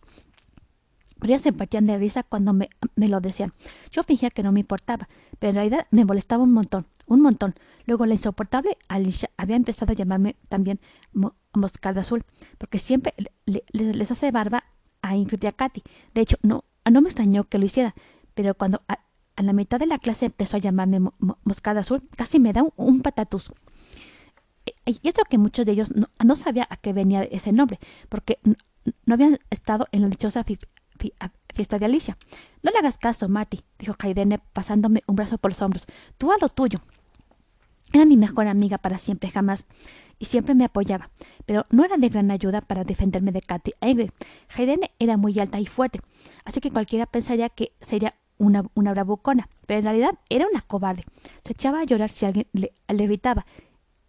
ellas 1.24 1.42
se 1.42 1.54
partían 1.54 1.86
de 1.86 1.98
risa 1.98 2.24
cuando 2.24 2.54
me, 2.54 2.70
me, 2.96 3.08
lo 3.08 3.22
decían. 3.22 3.54
Yo 3.92 4.04
fingía 4.04 4.30
que 4.30 4.44
no 4.44 4.52
me 4.52 4.62
importaba, 4.62 5.08
pero 5.40 5.52
en 5.52 5.56
realidad 5.56 5.88
me 5.92 6.06
molestaba 6.06 6.44
un 6.44 6.52
montón, 6.52 6.86
un 7.08 7.22
montón. 7.22 7.56
Luego 7.86 8.06
la 8.06 8.14
insoportable 8.14 8.78
Alicia 8.88 9.30
había 9.38 9.56
empezado 9.56 9.92
a 9.92 9.96
llamarme 9.96 10.36
también 10.50 10.80
Moscarda 11.54 12.02
Azul, 12.02 12.24
porque 12.58 12.80
siempre 12.80 13.14
les 13.46 14.12
hace 14.12 14.32
barba 14.32 14.66
a 15.02 15.16
Ingrid 15.16 15.44
y 15.44 15.48
a 15.48 15.52
Katy. 15.52 15.84
De 16.14 16.22
hecho, 16.22 16.38
no, 16.42 16.66
no 16.90 17.02
me 17.02 17.10
extrañó 17.10 17.46
que 17.46 17.60
lo 17.60 17.66
hiciera, 17.66 17.96
pero 18.34 18.56
cuando 18.56 18.82
a, 18.88 19.00
la 19.42 19.54
mitad 19.54 19.80
de 19.80 19.88
la 19.88 20.00
clase 20.00 20.28
empezó 20.28 20.58
a 20.58 20.60
llamarme 20.60 21.00
Moscarda 21.44 21.82
Azul, 21.82 22.04
casi 22.16 22.40
me 22.40 22.54
da 22.54 22.64
un, 22.64 22.74
un. 22.78 23.04
Y 24.86 25.00
eso 25.08 25.24
que 25.30 25.38
muchos 25.38 25.66
de 25.66 25.74
ellos 25.74 25.94
no, 25.96 26.08
no 26.24 26.36
sabía 26.36 26.68
a 26.70 26.78
qué 26.78 26.94
venía 26.94 27.24
ese 27.24 27.52
nombre, 27.52 27.80
porque 28.10 28.40
no, 28.44 29.14
habían 29.14 29.40
estado 29.50 29.88
en 29.92 30.02
la 30.02 30.08
dichosa 30.08 30.44
fiesta 30.44 31.80
de 31.80 31.86
Alicia. 31.86 32.18
No 32.64 32.72
le 32.72 32.80
hagas 32.80 32.98
caso, 32.98 33.30
Mati, 33.30 33.62
dijo 33.80 33.96
Haidene 34.00 34.40
pasándome 34.54 35.04
un 35.08 35.16
brazo 35.16 35.38
por 35.38 35.52
los 35.52 35.62
hombros. 35.62 35.86
Tú 36.18 36.32
a 36.32 36.38
lo 36.40 36.50
tuyo. 36.50 36.82
Era 37.94 38.06
mi 38.06 38.18
mejor 38.18 38.48
amiga 38.48 38.78
para 38.78 38.98
siempre, 38.98 39.30
jamás, 39.30 39.66
y 40.20 40.26
siempre 40.26 40.56
me 40.56 40.66
apoyaba, 40.66 41.10
pero 41.46 41.66
no 41.70 41.84
era 41.86 41.98
de 41.98 42.10
gran 42.10 42.32
ayuda 42.32 42.62
para 42.62 42.84
defenderme 42.84 43.32
de 43.32 43.42
Katy 43.42 43.72
e 43.82 43.90
Ingrid. 43.90 44.10
Era 45.00 45.18
muy 45.18 45.40
alta 45.40 45.60
y 45.60 45.66
fuerte, 45.66 46.02
así 46.44 46.60
que 46.60 46.72
cualquiera 46.72 47.06
pensaría 47.06 47.50
que 47.50 47.74
sería 47.82 48.16
una, 48.38 48.64
una 48.74 48.92
bravucona, 48.92 49.50
pero 49.66 49.80
en 49.80 49.86
realidad 49.86 50.12
era 50.30 50.48
una 50.48 50.62
cobarde. 50.62 51.04
Se 51.44 51.54
echaba 51.54 51.82
a 51.82 51.84
llorar 51.84 52.10
si 52.10 52.26
alguien 52.26 52.48
le, 52.54 52.74
gritaba, 52.88 53.46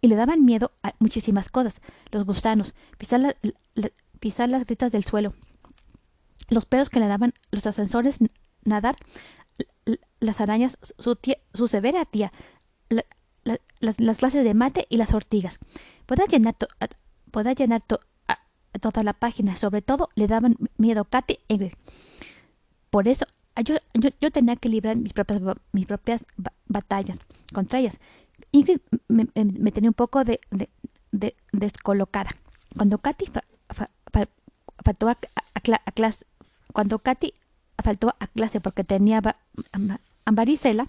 le 0.07 0.15
daban 0.15 0.45
miedo 0.45 0.71
a 0.83 0.93
muchísimas 0.99 1.49
cosas, 1.49 1.81
los 2.11 2.25
gusanos, 2.25 2.73
pisar, 2.97 3.37
pisar 4.19 4.49
las 4.49 4.65
gritas 4.65 4.91
del 4.91 5.03
suelo, 5.03 5.33
los 6.49 6.65
perros 6.65 6.89
que 6.89 6.99
le 6.99 7.07
daban 7.07 7.33
los 7.51 7.65
ascensores 7.65 8.19
nadar, 8.63 8.95
las 10.19 10.41
arañas, 10.41 10.77
su, 10.97 11.17
su 11.53 11.67
severa 11.67 12.05
tía, 12.05 12.31
las, 13.79 14.17
clases 14.17 14.43
de 14.43 14.53
mate 14.53 14.85
y 14.89 14.97
las 14.97 15.13
ortigas. 15.13 15.59
Podrá 16.05 16.25
llenar, 16.25 16.55
llenar 17.57 17.83
toda 17.83 19.03
la 19.03 19.13
página. 19.13 19.55
Sobre 19.55 19.81
todo 19.81 20.09
le 20.15 20.27
daban 20.27 20.55
miedo 20.77 21.05
Katy 21.05 21.39
e. 21.47 21.71
Por 22.89 23.07
eso 23.07 23.25
yo, 23.63 23.75
yo, 24.21 24.31
tenía 24.31 24.55
que 24.55 24.69
librar 24.69 24.95
mis 24.97 25.13
propias, 25.13 25.41
mis 25.71 25.85
propias 25.85 26.25
batallas 26.67 27.17
contra 27.53 27.79
ellas. 27.79 27.99
Ingrid 28.51 28.79
me, 29.07 29.71
tenía 29.71 29.89
un 29.89 29.93
poco 29.93 30.23
de, 30.23 30.39
de, 31.11 31.35
descolocada. 31.51 32.31
Cuando 32.75 32.97
Katy 32.99 33.25
faltó 34.83 35.09
a, 35.09 35.91
clase, 35.91 36.25
cuando 36.73 36.99
Katy 36.99 37.33
faltó 37.83 38.15
a 38.19 38.27
clase 38.27 38.61
porque 38.61 38.83
tenía 38.83 39.21
varicela, 40.25 40.87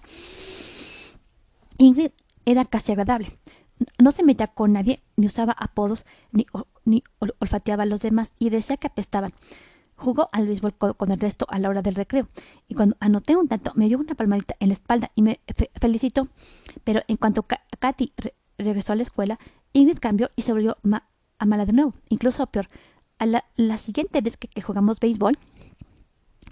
Ingrid 1.77 2.11
era 2.45 2.65
casi 2.65 2.91
agradable. 2.91 3.37
No 3.97 4.11
se 4.11 4.23
metía 4.23 4.47
con 4.47 4.73
nadie, 4.73 5.01
ni 5.15 5.27
usaba 5.27 5.53
apodos, 5.53 6.05
ni, 6.31 6.45
ni 6.83 7.03
olfateaba 7.39 7.83
a 7.83 7.85
los 7.85 8.01
demás, 8.01 8.33
y 8.37 8.49
decía 8.49 8.77
que 8.77 8.87
apestaban. 8.87 9.33
Jugó 9.99 10.29
al 10.31 10.47
béisbol 10.47 10.75
con, 10.75 11.11
el 11.11 11.19
resto 11.19 11.45
a 11.49 11.59
la 11.59 11.67
hora 11.67 11.81
del 11.81 11.95
recreo, 11.95 12.29
y 12.69 12.73
cuando 12.73 12.95
anoté 13.01 13.35
un 13.35 13.49
tanto 13.49 13.73
me 13.75 13.89
dio 13.89 13.97
una 13.97 14.15
palmadita 14.15 14.55
en 14.61 14.69
la 14.69 14.75
espalda 14.75 15.11
y 15.13 15.21
me 15.21 15.41
felicitó. 15.79 16.29
Pero 16.85 17.01
en 17.09 17.17
cuanto 17.17 17.45
Katy 17.79 18.13
regresó 18.57 18.93
a 18.93 18.95
la 18.95 19.03
escuela, 19.03 19.39
Ingrid 19.73 19.99
cambió 19.99 20.31
y 20.37 20.43
se 20.43 20.53
volvió 20.53 20.77
a 21.37 21.45
mala 21.45 21.65
de 21.65 21.73
nuevo, 21.73 21.93
incluso 22.07 22.47
peor. 22.47 22.69
A 23.17 23.25
la, 23.25 23.77
siguiente 23.77 24.21
vez 24.21 24.37
que, 24.37 24.61
jugamos 24.61 25.01
béisbol, 25.01 25.37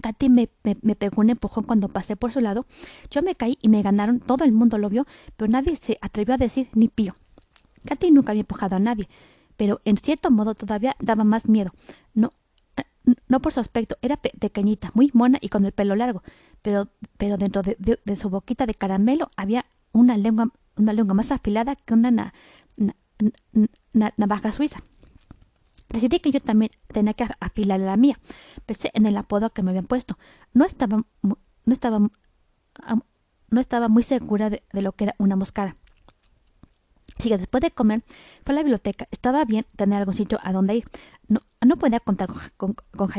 Katy 0.02 0.28
me, 0.28 0.50
me, 0.82 0.94
pegó 0.94 1.22
un 1.22 1.30
empujón 1.30 1.64
cuando 1.64 1.88
pasé 1.88 2.16
por 2.16 2.30
su 2.30 2.40
lado. 2.40 2.66
Yo 3.10 3.22
me 3.22 3.34
caí 3.34 3.56
y 3.62 3.70
me 3.70 3.80
ganaron. 3.80 4.20
Todo 4.20 4.44
el 4.44 4.52
mundo 4.52 4.76
lo 4.76 4.90
vio, 4.90 5.06
pero 5.38 5.50
nadie 5.50 5.74
se 5.76 5.96
atrevió 6.02 6.34
a 6.34 6.38
decir 6.38 6.68
ni 6.74 6.88
pío. 6.88 7.16
Katy 7.86 8.10
nunca 8.10 8.32
había 8.32 8.40
empujado 8.40 8.76
a 8.76 8.78
nadie, 8.78 9.08
pero 9.56 9.80
en 9.86 9.96
cierto 9.96 10.30
modo 10.30 10.54
todavía 10.54 10.94
daba 11.00 11.24
más 11.24 11.48
miedo. 11.48 11.72
No, 12.12 12.32
no 13.28 13.40
por 13.40 13.52
su 13.52 13.60
aspecto, 13.60 13.96
era 14.02 14.16
pequeñita, 14.16 14.90
muy 14.94 15.10
mona 15.14 15.38
y 15.40 15.48
con 15.48 15.64
el 15.64 15.72
pelo 15.72 15.96
largo, 15.96 16.22
pero, 16.62 16.88
pero 17.16 17.36
dentro 17.36 17.62
de, 17.62 18.16
su 18.16 18.30
boquita 18.30 18.66
de 18.66 18.74
caramelo 18.74 19.30
había 19.36 19.66
una 19.92 20.16
lengua, 20.16 20.50
una 20.76 20.92
lengua 20.92 21.14
más 21.14 21.30
afilada 21.30 21.76
que 21.76 21.94
una 21.94 22.32
navaja 23.92 24.52
suiza. 24.52 24.80
Decidí 25.88 26.20
que 26.20 26.30
yo 26.30 26.40
también 26.40 26.70
tenía 26.88 27.14
que 27.14 27.26
afilar 27.40 27.80
la 27.80 27.96
mía. 27.96 28.18
Pensé 28.66 28.90
en 28.92 29.06
el 29.06 29.16
apodo 29.16 29.50
que 29.50 29.62
me 29.62 29.70
habían 29.70 29.86
puesto. 29.86 30.18
No 30.52 30.64
estaba, 30.64 31.02
no 31.22 31.72
estaba, 31.72 31.98
no 33.50 33.60
estaba 33.60 33.88
muy 33.88 34.02
segura 34.02 34.50
de, 34.50 34.62
lo 34.72 34.92
que 34.92 35.04
era 35.04 35.14
una 35.18 35.36
moscara. 35.36 35.76
Así 37.18 37.28
que 37.28 37.38
después 37.38 37.60
de 37.60 37.70
comer 37.70 38.02
fue 38.44 38.52
a 38.52 38.56
la 38.56 38.62
biblioteca. 38.62 39.08
Estaba 39.10 39.44
bien 39.44 39.66
tener 39.76 39.98
algún 39.98 40.14
sitio 40.14 40.38
a 40.42 40.52
donde 40.52 40.76
ir. 40.76 40.84
No, 41.28 41.76
podía 41.76 42.00
contar 42.00 42.28
con, 42.56 42.74
con, 42.74 43.10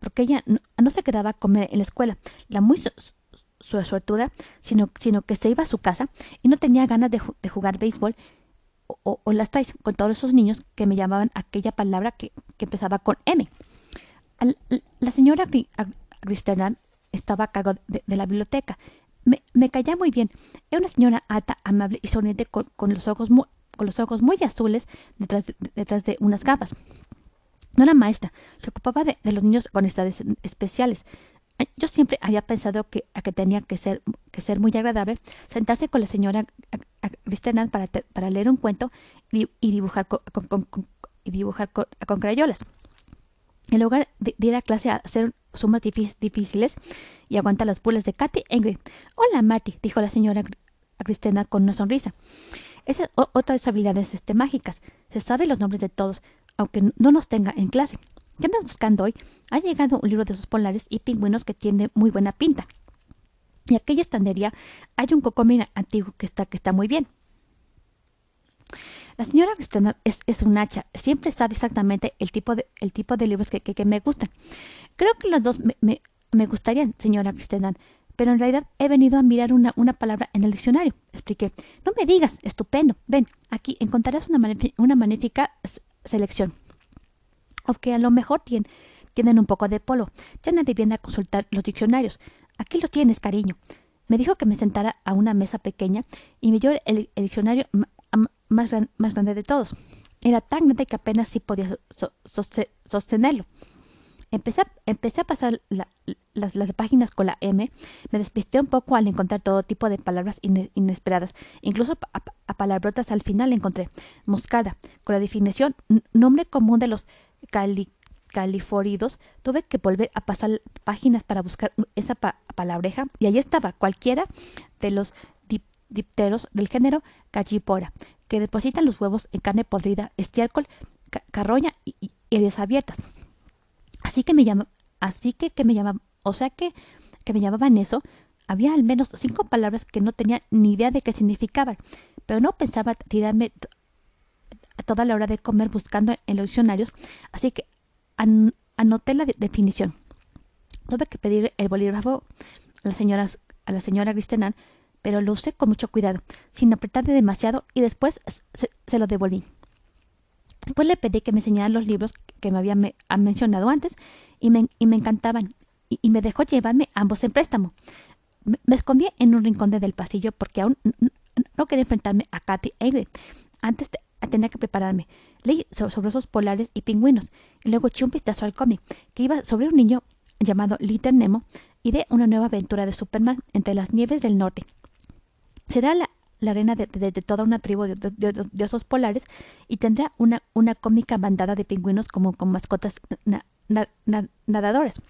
porque 0.00 0.22
ella 0.22 0.42
no, 0.46 0.90
se 0.90 1.02
quedaba 1.02 1.30
a 1.30 1.34
comer 1.34 1.68
en 1.70 1.78
la 1.78 1.82
escuela. 1.82 2.16
La 2.48 2.60
muy 2.60 2.78
su, 2.78 3.82
suertuda, 3.84 4.32
sino, 4.60 4.90
sino 4.98 5.22
que 5.22 5.36
se 5.36 5.50
iba 5.50 5.62
a 5.62 5.66
su 5.66 5.78
casa 5.78 6.08
y 6.42 6.48
no 6.48 6.56
tenía 6.56 6.86
ganas 6.86 7.10
de, 7.10 7.20
de 7.42 7.48
jugar 7.48 7.78
béisbol 7.78 8.16
o, 8.86 9.20
las 9.32 9.50
traes 9.50 9.74
con 9.82 9.94
todos 9.94 10.12
esos 10.12 10.32
niños 10.32 10.64
que 10.74 10.86
me 10.86 10.96
llamaban 10.96 11.30
aquella 11.34 11.72
palabra 11.72 12.12
que, 12.12 12.32
empezaba 12.58 12.98
con 12.98 13.16
M. 13.24 13.48
la 15.00 15.10
señora 15.10 15.46
Cristian 16.20 16.78
estaba 17.12 17.44
a 17.44 17.52
cargo 17.52 17.74
de, 17.88 18.02
la 18.06 18.26
biblioteca. 18.26 18.78
Me, 19.26 19.42
me, 19.54 19.70
muy 19.98 20.10
bien. 20.10 20.30
Era 20.70 20.78
una 20.78 20.88
señora 20.88 21.24
alta, 21.28 21.58
amable 21.64 21.98
y 22.00 22.08
sonriente 22.08 22.46
con, 22.46 22.70
los, 22.78 23.08
ojos 23.08 23.28
muy, 23.28 23.44
con 23.76 23.86
los 23.86 23.98
ojos 23.98 24.22
muy 24.22 24.38
azules 24.40 24.86
detrás 25.18 25.46
de, 25.46 25.56
detrás 25.74 26.04
de 26.04 26.16
unas 26.20 26.44
gafas. 26.44 26.74
No 27.76 27.82
era 27.84 27.92
maestra, 27.92 28.32
se 28.58 28.70
ocupaba 28.70 29.04
de, 29.04 29.18
los 29.24 29.42
niños 29.42 29.68
con 29.68 29.84
estades 29.84 30.22
especiales. 30.42 31.04
Yo 31.76 31.88
siempre 31.88 32.18
había 32.22 32.42
pensado 32.42 32.84
que, 32.88 33.04
que 33.24 33.32
tenía 33.32 33.62
que 33.62 33.76
ser, 33.76 34.02
que 34.30 34.40
ser 34.40 34.60
muy 34.60 34.70
agradable 34.76 35.18
sentarse 35.48 35.88
con 35.88 36.00
la 36.02 36.06
señora 36.06 36.46
Cristian 37.24 37.68
para, 37.70 37.88
para 37.88 38.30
leer 38.30 38.48
un 38.48 38.56
cuento 38.56 38.92
y, 39.32 39.48
dibujar, 39.60 40.06
con, 40.06 40.20
y 41.24 41.30
dibujar 41.32 41.70
con, 41.72 42.20
crayolas. 42.20 42.60
En 43.70 43.80
lugar 43.80 44.08
de, 44.20 44.36
ir 44.38 44.54
a 44.54 44.62
clase 44.62 44.90
a 44.90 44.96
hacer 44.96 45.34
sumas 45.56 45.82
difíciles 45.82 46.76
y 47.28 47.36
aguantar 47.36 47.66
las 47.66 47.82
bulas 47.82 48.04
de 48.04 48.12
Katy 48.12 48.44
Ingrid. 48.48 48.78
Hola, 49.16 49.42
Marty, 49.42 49.78
dijo 49.82 50.00
la 50.00 50.10
señora 50.10 50.44
Cristina 50.98 51.44
con 51.44 51.64
una 51.64 51.72
sonrisa. 51.72 52.14
Esa 52.84 53.04
es 53.04 53.10
otra 53.14 53.54
de 53.54 53.58
sus 53.58 53.68
habilidades 53.68 54.14
este, 54.14 54.34
mágicas. 54.34 54.80
Se 55.10 55.20
sabe 55.20 55.46
los 55.46 55.58
nombres 55.58 55.80
de 55.80 55.88
todos, 55.88 56.22
aunque 56.56 56.82
no 56.96 57.10
nos 57.12 57.28
tenga 57.28 57.52
en 57.56 57.68
clase. 57.68 57.98
¿Qué 58.40 58.46
andas 58.46 58.62
buscando 58.62 59.04
hoy? 59.04 59.14
Ha 59.50 59.58
llegado 59.60 59.98
un 60.02 60.08
libro 60.08 60.24
de 60.24 60.36
sus 60.36 60.46
polares 60.46 60.86
y 60.88 61.00
pingüinos 61.00 61.44
que 61.44 61.54
tiene 61.54 61.90
muy 61.94 62.10
buena 62.10 62.32
pinta. 62.32 62.68
Y 63.66 63.74
aquella 63.74 64.02
estandería 64.02 64.52
hay 64.96 65.08
un 65.12 65.20
cocomina 65.20 65.68
antiguo 65.74 66.14
que 66.16 66.26
está, 66.26 66.46
que 66.46 66.56
está 66.56 66.72
muy 66.72 66.86
bien. 66.86 67.08
La 69.16 69.24
señora 69.24 69.52
es, 70.04 70.20
es 70.26 70.42
un 70.42 70.58
hacha. 70.58 70.86
Siempre 70.92 71.32
sabe 71.32 71.54
exactamente 71.54 72.14
el 72.18 72.30
tipo 72.30 72.54
de, 72.54 72.66
el 72.80 72.92
tipo 72.92 73.16
de 73.16 73.26
libros 73.26 73.48
que, 73.48 73.60
que, 73.60 73.84
me 73.84 74.00
gustan. 74.00 74.28
Creo 74.96 75.12
que 75.18 75.28
los 75.28 75.42
dos 75.42 75.60
me, 75.60 75.76
me, 76.32 76.46
gustarían, 76.46 76.94
señora 76.98 77.32
Cristian, 77.32 77.76
pero 78.16 78.32
en 78.32 78.38
realidad 78.38 78.66
he 78.78 78.88
venido 78.88 79.18
a 79.18 79.22
mirar 79.22 79.52
una, 79.52 79.72
una 79.76 79.92
palabra 79.92 80.30
en 80.32 80.44
el 80.44 80.50
diccionario. 80.50 80.94
Expliqué. 81.12 81.52
No 81.84 81.92
me 81.96 82.06
digas, 82.06 82.38
estupendo. 82.42 82.96
Ven, 83.06 83.26
aquí 83.50 83.76
encontrarás 83.78 84.28
una, 84.28 84.54
una 84.78 84.96
magnífica 84.96 85.52
selección. 86.04 86.54
Aunque 87.64 87.92
a 87.92 87.98
lo 87.98 88.10
mejor 88.10 88.40
tienen, 88.40 88.70
tienen 89.12 89.38
un 89.38 89.46
poco 89.46 89.68
de 89.68 89.80
polo. 89.80 90.10
Ya 90.42 90.52
nadie 90.52 90.74
viene 90.74 90.94
a 90.94 90.98
consultar 90.98 91.46
los 91.50 91.62
diccionarios. 91.62 92.18
Aquí 92.58 92.80
lo 92.80 92.88
tienes, 92.88 93.20
cariño. 93.20 93.56
Me 94.08 94.18
dijo 94.18 94.36
que 94.36 94.46
me 94.46 94.56
sentara 94.56 94.96
a 95.04 95.12
una 95.12 95.34
mesa 95.34 95.58
pequeña 95.58 96.04
y 96.40 96.52
me 96.52 96.58
dio 96.58 96.72
el, 96.84 97.10
diccionario 97.16 97.66
más, 98.48 98.70
más, 98.96 99.14
grande 99.14 99.34
de 99.34 99.42
todos. 99.42 99.74
Era 100.20 100.40
tan 100.40 100.66
grande 100.66 100.86
que 100.86 100.96
apenas 100.96 101.28
sí 101.28 101.40
podía 101.40 101.78
sostenerlo. 102.86 103.44
Empecé 104.30 104.62
a, 104.62 104.72
empecé 104.86 105.20
a 105.20 105.24
pasar 105.24 105.60
las, 105.70 106.72
páginas 106.74 107.10
con 107.10 107.26
la 107.26 107.38
M. 107.40 107.70
Me 108.10 108.18
despisté 108.18 108.60
un 108.60 108.66
poco 108.66 108.96
al 108.96 109.06
encontrar 109.06 109.40
todo 109.40 109.62
tipo 109.62 109.88
de 109.88 109.98
palabras 109.98 110.38
inesperadas. 110.42 111.34
Incluso 111.62 111.98
a, 112.12 112.54
palabrotas 112.54 113.10
al 113.10 113.22
final 113.22 113.52
encontré 113.52 113.88
moscada, 114.24 114.76
con 115.04 115.14
la 115.14 115.20
definición 115.20 115.74
nombre 116.12 116.46
común 116.46 116.78
de 116.78 116.88
los 116.88 117.06
cali 117.50 117.88
tuve 119.42 119.62
que 119.62 119.78
volver 119.78 120.10
a 120.14 120.20
pasar 120.20 120.60
páginas 120.84 121.22
para 121.24 121.42
buscar 121.42 121.72
esa 121.94 122.14
palabreja 122.14 123.06
y 123.18 123.26
ahí 123.26 123.38
estaba 123.38 123.72
cualquiera 123.72 124.26
de 124.80 124.90
los 124.90 125.14
dipteros 125.88 126.48
del 126.52 126.68
género 126.68 127.02
Gallipora, 127.32 127.92
que 128.28 128.40
depositan 128.40 128.84
los 128.84 129.00
huevos 129.00 129.28
en 129.32 129.40
carne 129.40 129.64
podrida, 129.64 130.12
estiércol, 130.16 130.66
carroña 131.30 131.74
y, 131.84 131.94
y, 132.00 132.12
abiertas. 132.58 132.98
Así 134.06 134.22
que 134.22 134.34
me 134.34 134.44
llama, 134.44 134.68
así 135.00 135.32
que, 135.32 135.50
que 135.50 135.64
me 135.64 135.74
llama, 135.74 136.00
o 136.22 136.32
sea 136.32 136.48
que, 136.50 136.72
que 137.24 137.32
me 137.32 137.40
llamaban 137.40 137.76
eso, 137.76 138.02
había 138.46 138.72
al 138.72 138.84
menos 138.84 139.10
cinco 139.16 139.42
palabras 139.42 139.84
que 139.84 140.00
no 140.00 140.12
tenía 140.12 140.44
ni 140.52 140.74
idea 140.74 140.92
de 140.92 141.02
qué 141.02 141.12
significaban, 141.12 141.76
pero 142.24 142.38
no 142.38 142.52
pensaba 142.52 142.94
tirarme 142.94 143.52
toda 144.84 145.04
la 145.04 145.16
hora 145.16 145.26
de 145.26 145.38
comer 145.38 145.70
buscando 145.70 146.14
en 146.28 146.36
los 146.36 146.46
diccionarios, 146.46 146.90
así 147.32 147.50
que 147.50 147.66
anoté 148.76 149.14
la 149.14 149.24
definición. 149.24 149.96
Tuve 150.88 151.06
que 151.06 151.18
pedir 151.18 151.52
el 151.56 151.66
bolígrafo 151.66 152.22
a 152.84 152.88
la 152.88 152.94
señora, 152.94 153.26
a 153.64 153.72
la 153.72 153.80
señora 153.80 154.12
Cristianan, 154.12 154.54
pero 155.02 155.20
lo 155.20 155.32
usé 155.32 155.52
con 155.52 155.68
mucho 155.68 155.88
cuidado, 155.88 156.20
sin 156.52 156.72
apretarle 156.72 157.12
demasiado, 157.12 157.64
y 157.74 157.80
después 157.80 158.20
se, 158.54 158.98
lo 159.00 159.08
devolví. 159.08 159.42
Después 160.66 160.86
le 160.86 160.96
pedí 160.96 161.20
que 161.20 161.32
me 161.32 161.38
enseñara 161.38 161.68
los 161.68 161.86
libros 161.86 162.12
que 162.40 162.50
me 162.50 162.58
había 162.58 162.74
mencionado 162.74 163.68
antes 163.68 163.96
y 164.40 164.50
me, 164.50 164.66
y 164.78 164.86
me 164.86 164.96
encantaban, 164.96 165.54
y, 165.88 166.10
me 166.10 166.20
dejó 166.20 166.42
llevarme 166.42 166.90
ambos 166.92 167.24
en 167.24 167.30
préstamo. 167.30 167.72
Me, 168.44 168.58
escondí 168.74 169.08
en 169.18 169.34
un 169.34 169.44
rincón 169.44 169.70
del 169.70 169.92
pasillo 169.92 170.32
porque 170.32 170.60
aún 170.60 170.76
no 171.56 171.66
quería 171.66 171.82
enfrentarme 171.82 172.24
a 172.32 172.40
Katy 172.40 172.74
Ingrid. 172.80 173.06
Antes 173.62 173.88
tenía 174.28 174.48
que 174.48 174.58
prepararme. 174.58 175.06
Leí 175.44 175.66
sobre 175.70 176.08
esos 176.08 176.26
polares 176.26 176.68
y 176.74 176.82
pingüinos, 176.82 177.30
y 177.64 177.70
luego 177.70 177.86
eché 177.86 178.04
un 178.04 178.10
vistazo 178.10 178.44
al 178.44 178.52
cómic, 178.52 178.80
que 179.14 179.22
iba 179.22 179.44
sobre 179.44 179.68
un 179.68 179.76
niño 179.76 180.02
llamado 180.40 180.76
Little 180.80 181.12
Nemo 181.12 181.44
y 181.82 181.92
de 181.92 182.06
una 182.10 182.26
nueva 182.26 182.46
aventura 182.46 182.86
de 182.86 182.92
Superman 182.92 183.38
entre 183.52 183.74
las 183.74 183.92
nieves 183.92 184.20
del 184.20 184.36
norte. 184.36 184.64
Será 185.68 185.94
la, 185.94 186.10
arena 186.50 186.74
de, 186.74 186.86
toda 186.86 187.44
una 187.44 187.58
tribu 187.58 187.84
de, 187.84 188.64
osos 188.64 188.84
polares 188.84 189.24
y 189.68 189.78
tendrá 189.78 190.12
una, 190.18 190.42
una 190.54 190.74
cómica 190.74 191.16
bandada 191.18 191.54
de 191.54 191.64
pingüinos 191.64 192.08
como 192.08 192.32
con 192.32 192.50
mascotas 192.50 192.96
nadadoras. 194.46 195.00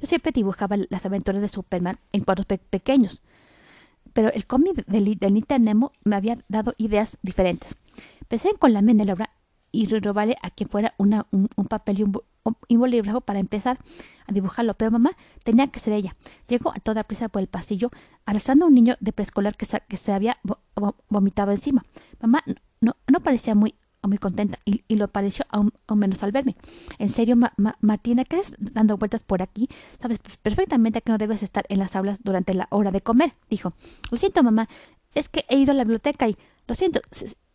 Yo 0.00 0.06
siempre 0.06 0.32
dibujaba 0.32 0.76
las 0.88 1.04
aventuras 1.04 1.40
de 1.40 1.48
Superman 1.48 1.98
en 2.12 2.24
cuadros 2.24 2.46
pequeños, 2.46 3.22
pero 4.12 4.32
el 4.32 4.46
cómic 4.46 4.84
de, 4.86 5.30
Nita 5.30 5.58
Nemo 5.58 5.92
me 6.04 6.16
había 6.16 6.38
dado 6.48 6.74
ideas 6.78 7.18
diferentes. 7.22 7.76
Pensé 8.28 8.54
con 8.58 8.72
la 8.72 8.80
la 8.82 9.12
obra 9.12 9.30
y 9.76 9.86
robarle 9.86 10.36
a 10.42 10.50
quien 10.50 10.68
fuera 10.68 10.94
una, 10.98 11.26
un, 11.30 11.48
papel 11.68 12.00
y 12.00 12.02
un, 12.04 12.18
un, 12.44 12.78
bolígrafo 12.78 13.20
para 13.20 13.38
empezar 13.38 13.78
a 14.26 14.32
dibujarlo, 14.32 14.74
pero 14.74 14.90
mamá 14.90 15.10
tenía 15.44 15.66
que 15.68 15.80
ser 15.80 15.92
ella. 15.92 16.16
Llegó 16.48 16.70
a 16.70 16.80
toda 16.80 17.04
prisa 17.04 17.28
por 17.28 17.42
el 17.42 17.48
pasillo, 17.48 17.90
arrastrando 18.24 18.64
a 18.64 18.68
un 18.68 18.74
niño 18.74 18.96
de 19.00 19.12
preescolar 19.12 19.56
que 19.56 19.66
que 19.88 19.96
se 19.96 20.12
había 20.12 20.38
vomitado 21.08 21.52
encima. 21.52 21.84
Mamá 22.20 22.42
no, 22.80 22.96
no 23.06 23.20
parecía 23.20 23.54
muy 23.54 23.74
muy 24.06 24.18
contenta 24.18 24.58
y, 24.64 24.82
lo 24.96 25.08
pareció 25.08 25.44
aún, 25.48 25.72
menos 25.94 26.22
al 26.22 26.32
verme. 26.32 26.56
En 26.98 27.08
serio, 27.08 27.36
Martina, 27.80 28.24
¿qué 28.24 28.38
estás 28.38 28.56
dando 28.58 28.96
vueltas 28.96 29.24
por 29.24 29.42
aquí? 29.42 29.68
Sabes 30.00 30.18
perfectamente 30.42 31.02
que 31.02 31.12
no 31.12 31.18
debes 31.18 31.42
estar 31.42 31.64
en 31.68 31.78
las 31.78 31.96
aulas 31.96 32.20
durante 32.22 32.54
la 32.54 32.68
hora 32.70 32.90
de 32.90 33.00
comer, 33.00 33.32
dijo. 33.50 33.72
Lo 34.10 34.16
siento, 34.16 34.42
mamá, 34.42 34.68
es 35.14 35.28
que 35.28 35.44
he 35.48 35.56
ido 35.56 35.72
a 35.72 35.74
la 35.74 35.84
biblioteca 35.84 36.28
y... 36.28 36.36
Lo 36.68 36.74
siento, 36.74 37.00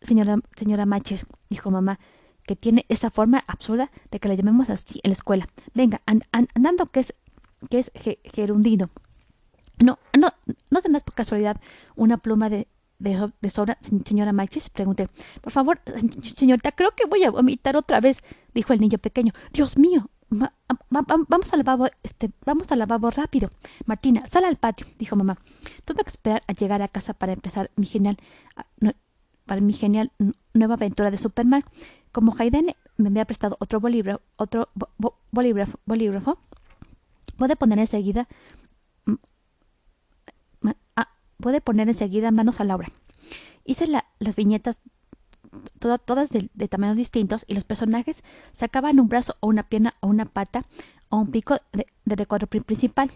señora, 0.02 0.38
señora 0.56 0.86
Maches, 0.86 1.26
dijo 1.48 1.70
mamá, 1.70 1.98
que 2.44 2.56
tiene 2.56 2.84
esa 2.88 3.10
forma 3.10 3.44
absurda 3.46 3.90
de 4.10 4.18
que 4.18 4.28
la 4.28 4.34
llamemos 4.34 4.70
así 4.70 5.00
en 5.02 5.10
la 5.10 5.14
escuela. 5.14 5.48
Venga, 5.74 6.02
andando 6.06 6.86
que 6.86 7.00
es, 7.00 7.14
que 7.70 7.78
es 7.78 7.90
gerundido. 8.24 8.90
No, 9.78 9.98
no, 10.18 10.28
no 10.70 10.82
tendrás 10.82 11.02
por 11.02 11.14
casualidad 11.14 11.60
una 11.96 12.18
pluma 12.18 12.48
de, 12.50 12.68
de, 12.98 13.50
sobra, 13.50 13.78
señora 14.04 14.32
Maches? 14.32 14.70
Pregunté. 14.70 15.08
Por 15.40 15.52
favor, 15.52 15.80
señorita, 16.36 16.72
creo 16.72 16.92
que 16.92 17.06
voy 17.06 17.24
a 17.24 17.30
vomitar 17.30 17.76
otra 17.76 18.00
vez, 18.00 18.18
dijo 18.54 18.72
el 18.72 18.80
niño 18.80 18.98
pequeño. 18.98 19.32
Dios 19.52 19.76
mío, 19.76 20.08
vamos 20.28 21.52
al 21.52 21.58
lavabo, 21.58 21.88
este, 22.02 22.30
vamos 22.44 22.70
al 22.70 22.78
lavabo 22.78 23.10
rápido. 23.10 23.50
Martina, 23.86 24.26
sal 24.26 24.44
al 24.44 24.56
patio, 24.56 24.86
dijo 24.98 25.16
mamá. 25.16 25.36
Tuve 25.84 26.04
que 26.04 26.10
esperar 26.10 26.42
a 26.46 26.52
llegar 26.52 26.82
a 26.82 26.88
casa 26.88 27.14
para 27.14 27.32
empezar 27.32 27.70
mi 27.76 27.86
genial, 27.86 28.16
ah, 28.56 28.66
para 29.46 29.60
mi 29.60 29.72
genial 29.72 30.12
nueva 30.52 30.74
aventura 30.74 31.10
de 31.10 31.18
Superman. 31.18 31.64
Como 32.12 32.34
Hayden 32.38 32.74
me 32.96 33.08
había 33.08 33.24
prestado 33.24 33.56
otro 33.58 33.80
bolígrafo, 33.80 34.22
otro 34.36 34.68
bolígrafo, 35.30 36.38
puede 37.36 37.56
poner 37.56 37.78
enseguida 37.78 38.28
ah, 40.96 41.08
poner 41.64 41.88
enseguida 41.88 42.30
manos 42.30 42.60
a 42.60 42.64
la 42.64 42.76
obra. 42.76 42.92
Hice 43.64 43.86
las 43.86 44.36
viñetas 44.36 44.78
todas 45.78 46.30
de, 46.30 46.68
tamaños 46.68 46.96
distintos 46.96 47.44
y 47.46 47.54
los 47.54 47.64
personajes 47.64 48.22
sacaban 48.52 49.00
un 49.00 49.08
brazo 49.08 49.36
o 49.40 49.48
una 49.48 49.64
pierna 49.64 49.94
o 50.00 50.06
una 50.06 50.24
pata 50.24 50.64
o 51.08 51.18
un 51.18 51.30
pico 51.30 51.58
de, 51.72 51.86
de 52.04 52.26
principal. 52.48 53.10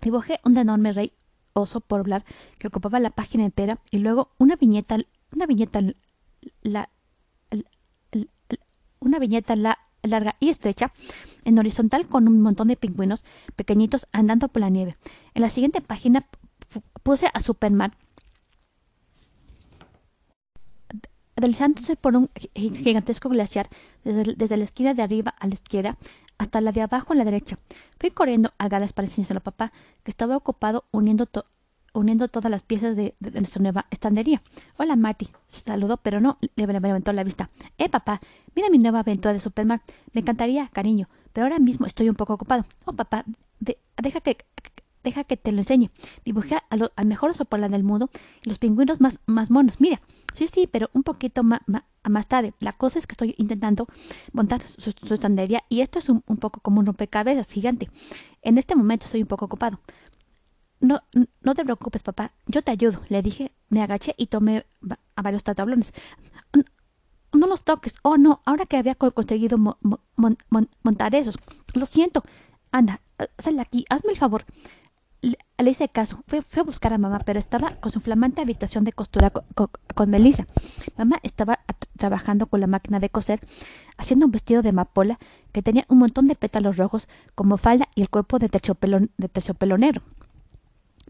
Dibujé 0.00 0.40
un 0.44 0.56
enorme 0.56 0.92
rey 0.92 1.12
oso 1.52 1.80
por 1.80 2.00
hablar 2.00 2.24
que 2.58 2.68
ocupaba 2.68 3.00
la 3.00 3.10
página 3.10 3.44
entera 3.44 3.78
y 3.90 3.98
luego 3.98 4.30
una 4.38 4.56
viñeta 4.56 4.98
una 5.32 5.46
viñeta 5.46 5.80
la, 6.62 6.90
una 8.98 9.18
viñeta 9.18 9.54
larga 10.02 10.36
y 10.40 10.48
estrecha 10.48 10.92
en 11.44 11.58
horizontal 11.58 12.06
con 12.06 12.28
un 12.28 12.40
montón 12.40 12.68
de 12.68 12.76
pingüinos 12.76 13.24
pequeñitos 13.56 14.06
andando 14.12 14.48
por 14.48 14.60
la 14.60 14.68
nieve. 14.68 14.96
En 15.34 15.42
la 15.42 15.50
siguiente 15.50 15.80
página 15.80 16.26
puse 17.02 17.30
a 17.32 17.40
Superman 17.40 17.94
deslizándose 21.36 21.96
por 21.96 22.16
un 22.16 22.30
gigantesco 22.54 23.30
glaciar 23.30 23.68
desde, 24.04 24.34
desde, 24.34 24.56
la 24.58 24.64
esquina 24.64 24.92
de 24.92 25.02
arriba 25.02 25.34
a 25.38 25.46
la 25.46 25.54
izquierda 25.54 25.96
hasta 26.40 26.62
la 26.62 26.72
de 26.72 26.80
abajo 26.80 27.12
a 27.12 27.16
la 27.16 27.24
derecha. 27.24 27.58
Fui 27.98 28.10
corriendo 28.10 28.52
al 28.56 28.70
galas 28.70 28.94
para 28.94 29.06
enseñárselo 29.06 29.38
a 29.38 29.42
papá, 29.42 29.72
que 30.02 30.10
estaba 30.10 30.38
ocupado 30.38 30.86
uniendo, 30.90 31.28
uniendo 31.92 32.28
todas 32.28 32.50
las 32.50 32.62
piezas 32.62 32.96
de, 32.96 33.14
nuestra 33.20 33.60
nueva 33.60 33.84
estandería. 33.90 34.40
Hola, 34.78 34.96
Marty. 34.96 35.28
Se 35.46 35.60
saludó, 35.60 35.98
pero 35.98 36.18
no 36.18 36.38
le 36.56 36.66
levantó 36.66 37.12
la 37.12 37.24
vista. 37.24 37.50
Eh, 37.76 37.90
papá, 37.90 38.22
mira 38.56 38.70
mi 38.70 38.78
nueva 38.78 39.00
aventura 39.00 39.34
de 39.34 39.40
Superman. 39.40 39.82
Me 40.14 40.22
encantaría, 40.22 40.68
cariño, 40.68 41.10
pero 41.34 41.44
ahora 41.44 41.58
mismo 41.58 41.84
estoy 41.84 42.08
un 42.08 42.16
poco 42.16 42.32
ocupado. 42.32 42.64
Oh, 42.86 42.94
papá, 42.94 43.26
deja 43.58 44.20
que 44.22 44.38
deja 45.02 45.24
que 45.24 45.36
te 45.36 45.52
lo 45.52 45.58
enseñe. 45.58 45.90
Dibujé 46.24 46.58
al 46.68 47.06
mejor 47.06 47.30
oso 47.30 47.46
del 47.50 47.82
mundo 47.82 48.10
y 48.42 48.48
los 48.48 48.58
pingüinos 48.58 49.00
más, 49.00 49.18
más 49.26 49.50
monos. 49.50 49.80
Mira, 49.80 50.00
sí, 50.34 50.46
sí, 50.46 50.66
pero 50.66 50.90
un 50.92 51.02
poquito 51.02 51.42
más, 51.42 51.60
tarde. 52.28 52.54
La 52.60 52.72
cosa 52.72 52.98
es 52.98 53.06
que 53.06 53.12
estoy 53.12 53.34
intentando 53.38 53.86
montar 54.32 54.62
su, 54.62 54.90
estandería 55.12 55.64
y 55.68 55.80
esto 55.80 55.98
es 55.98 56.08
un, 56.08 56.22
poco 56.22 56.60
como 56.60 56.80
un 56.80 56.86
rompecabezas 56.86 57.50
gigante. 57.50 57.90
En 58.42 58.58
este 58.58 58.74
momento 58.74 59.06
estoy 59.06 59.22
un 59.22 59.28
poco 59.28 59.46
ocupado. 59.46 59.80
No, 60.80 61.02
no 61.42 61.54
te 61.54 61.64
preocupes, 61.64 62.02
papá. 62.02 62.32
Yo 62.46 62.62
te 62.62 62.70
ayudo, 62.70 63.02
le 63.08 63.22
dije. 63.22 63.52
Me 63.68 63.82
agaché 63.82 64.14
y 64.16 64.26
tomé 64.26 64.64
a 65.14 65.22
varios 65.22 65.44
tablones. 65.44 65.92
No, 67.32 67.46
los 67.46 67.62
toques. 67.62 67.94
Oh, 68.02 68.16
no, 68.16 68.40
ahora 68.44 68.66
que 68.66 68.76
había 68.76 68.94
conseguido 68.96 69.56
montar 70.16 71.14
esos. 71.14 71.36
Lo 71.74 71.86
siento. 71.86 72.24
Anda, 72.72 73.00
sal 73.38 73.58
aquí, 73.58 73.84
hazme 73.88 74.12
el 74.12 74.18
favor. 74.18 74.44
Le, 75.62 75.70
hice 75.70 75.88
caso. 75.88 76.22
Fue, 76.26 76.40
a 76.40 76.62
buscar 76.62 76.92
a 76.92 76.98
mamá, 76.98 77.20
pero 77.24 77.38
estaba 77.38 77.76
con 77.76 77.92
su 77.92 78.00
flamante 78.00 78.40
habitación 78.40 78.84
de 78.84 78.92
costura 78.92 79.30
con, 79.30 80.10
Melissa. 80.10 80.46
Mamá 80.96 81.18
estaba 81.22 81.60
trabajando 81.96 82.46
con 82.46 82.60
la 82.60 82.66
máquina 82.66 83.00
de 83.00 83.10
coser, 83.10 83.40
haciendo 83.96 84.26
un 84.26 84.32
vestido 84.32 84.62
de 84.62 84.70
amapola 84.70 85.18
que 85.52 85.62
tenía 85.62 85.84
un 85.88 85.98
montón 85.98 86.28
de 86.28 86.34
pétalos 86.34 86.76
rojos 86.76 87.08
como 87.34 87.56
falda 87.56 87.88
y 87.94 88.02
el 88.02 88.08
cuerpo 88.08 88.38
de 88.38 88.48
terciopelo, 88.48 89.00
de 89.16 89.28
terciopelo 89.28 89.78
negro. 89.78 90.02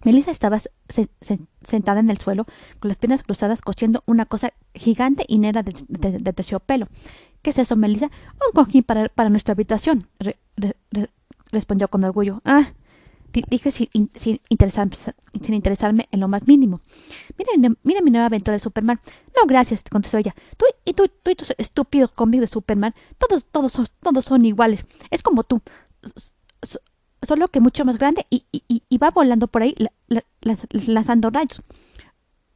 Melissa 0.02 0.30
estaba 0.30 0.60
sentada 1.60 2.00
en 2.00 2.10
el 2.10 2.18
suelo, 2.18 2.46
con 2.78 2.88
las 2.88 2.96
piernas 2.96 3.22
cruzadas, 3.22 3.60
cosiendo 3.60 4.02
una 4.06 4.24
cosa 4.24 4.52
gigante 4.74 5.24
y 5.28 5.38
negra 5.38 5.62
de, 5.62 6.32
terciopelo. 6.32 6.88
¿Qué 7.42 7.50
es 7.50 7.58
eso, 7.58 7.76
Melissa? 7.76 8.06
Un 8.06 8.52
cojín 8.54 8.82
para, 8.82 9.08
para 9.10 9.28
nuestra 9.28 9.52
habitación, 9.52 10.08
respondió 11.52 11.88
con 11.88 12.04
orgullo. 12.04 12.40
Ah, 12.44 12.72
dije 13.32 13.70
sin, 13.70 14.10
sin, 14.14 14.40
interesarme, 14.48 14.96
sin 14.96 15.54
interesarme 15.54 16.08
en 16.10 16.20
lo 16.20 16.28
más 16.28 16.46
mínimo. 16.46 16.80
Mira, 17.38 17.76
mira 17.82 18.00
mi 18.00 18.10
nueva 18.10 18.26
aventura 18.26 18.54
de 18.54 18.60
Superman. 18.60 19.00
No, 19.36 19.46
gracias, 19.46 19.84
contestó 19.90 20.18
ella. 20.18 20.34
Tú 20.56 20.66
y 20.84 20.94
tú, 20.94 21.08
tú 21.08 21.30
y 21.30 21.34
tus 21.34 21.54
estúpidos 21.58 22.10
cómics 22.12 22.42
de 22.42 22.46
Superman, 22.46 22.94
todos, 23.18 23.46
todos, 23.46 23.72
todos 24.02 24.24
son 24.24 24.44
iguales. 24.44 24.84
Es 25.10 25.22
como 25.22 25.44
tú. 25.44 25.60
Solo 27.22 27.48
que 27.48 27.60
mucho 27.60 27.84
más 27.84 27.98
grande 27.98 28.26
y, 28.30 28.46
y, 28.50 28.82
y 28.88 28.98
va 28.98 29.10
volando 29.10 29.46
por 29.46 29.62
ahí 29.62 29.76
lanzando 30.70 31.30
rayos 31.30 31.62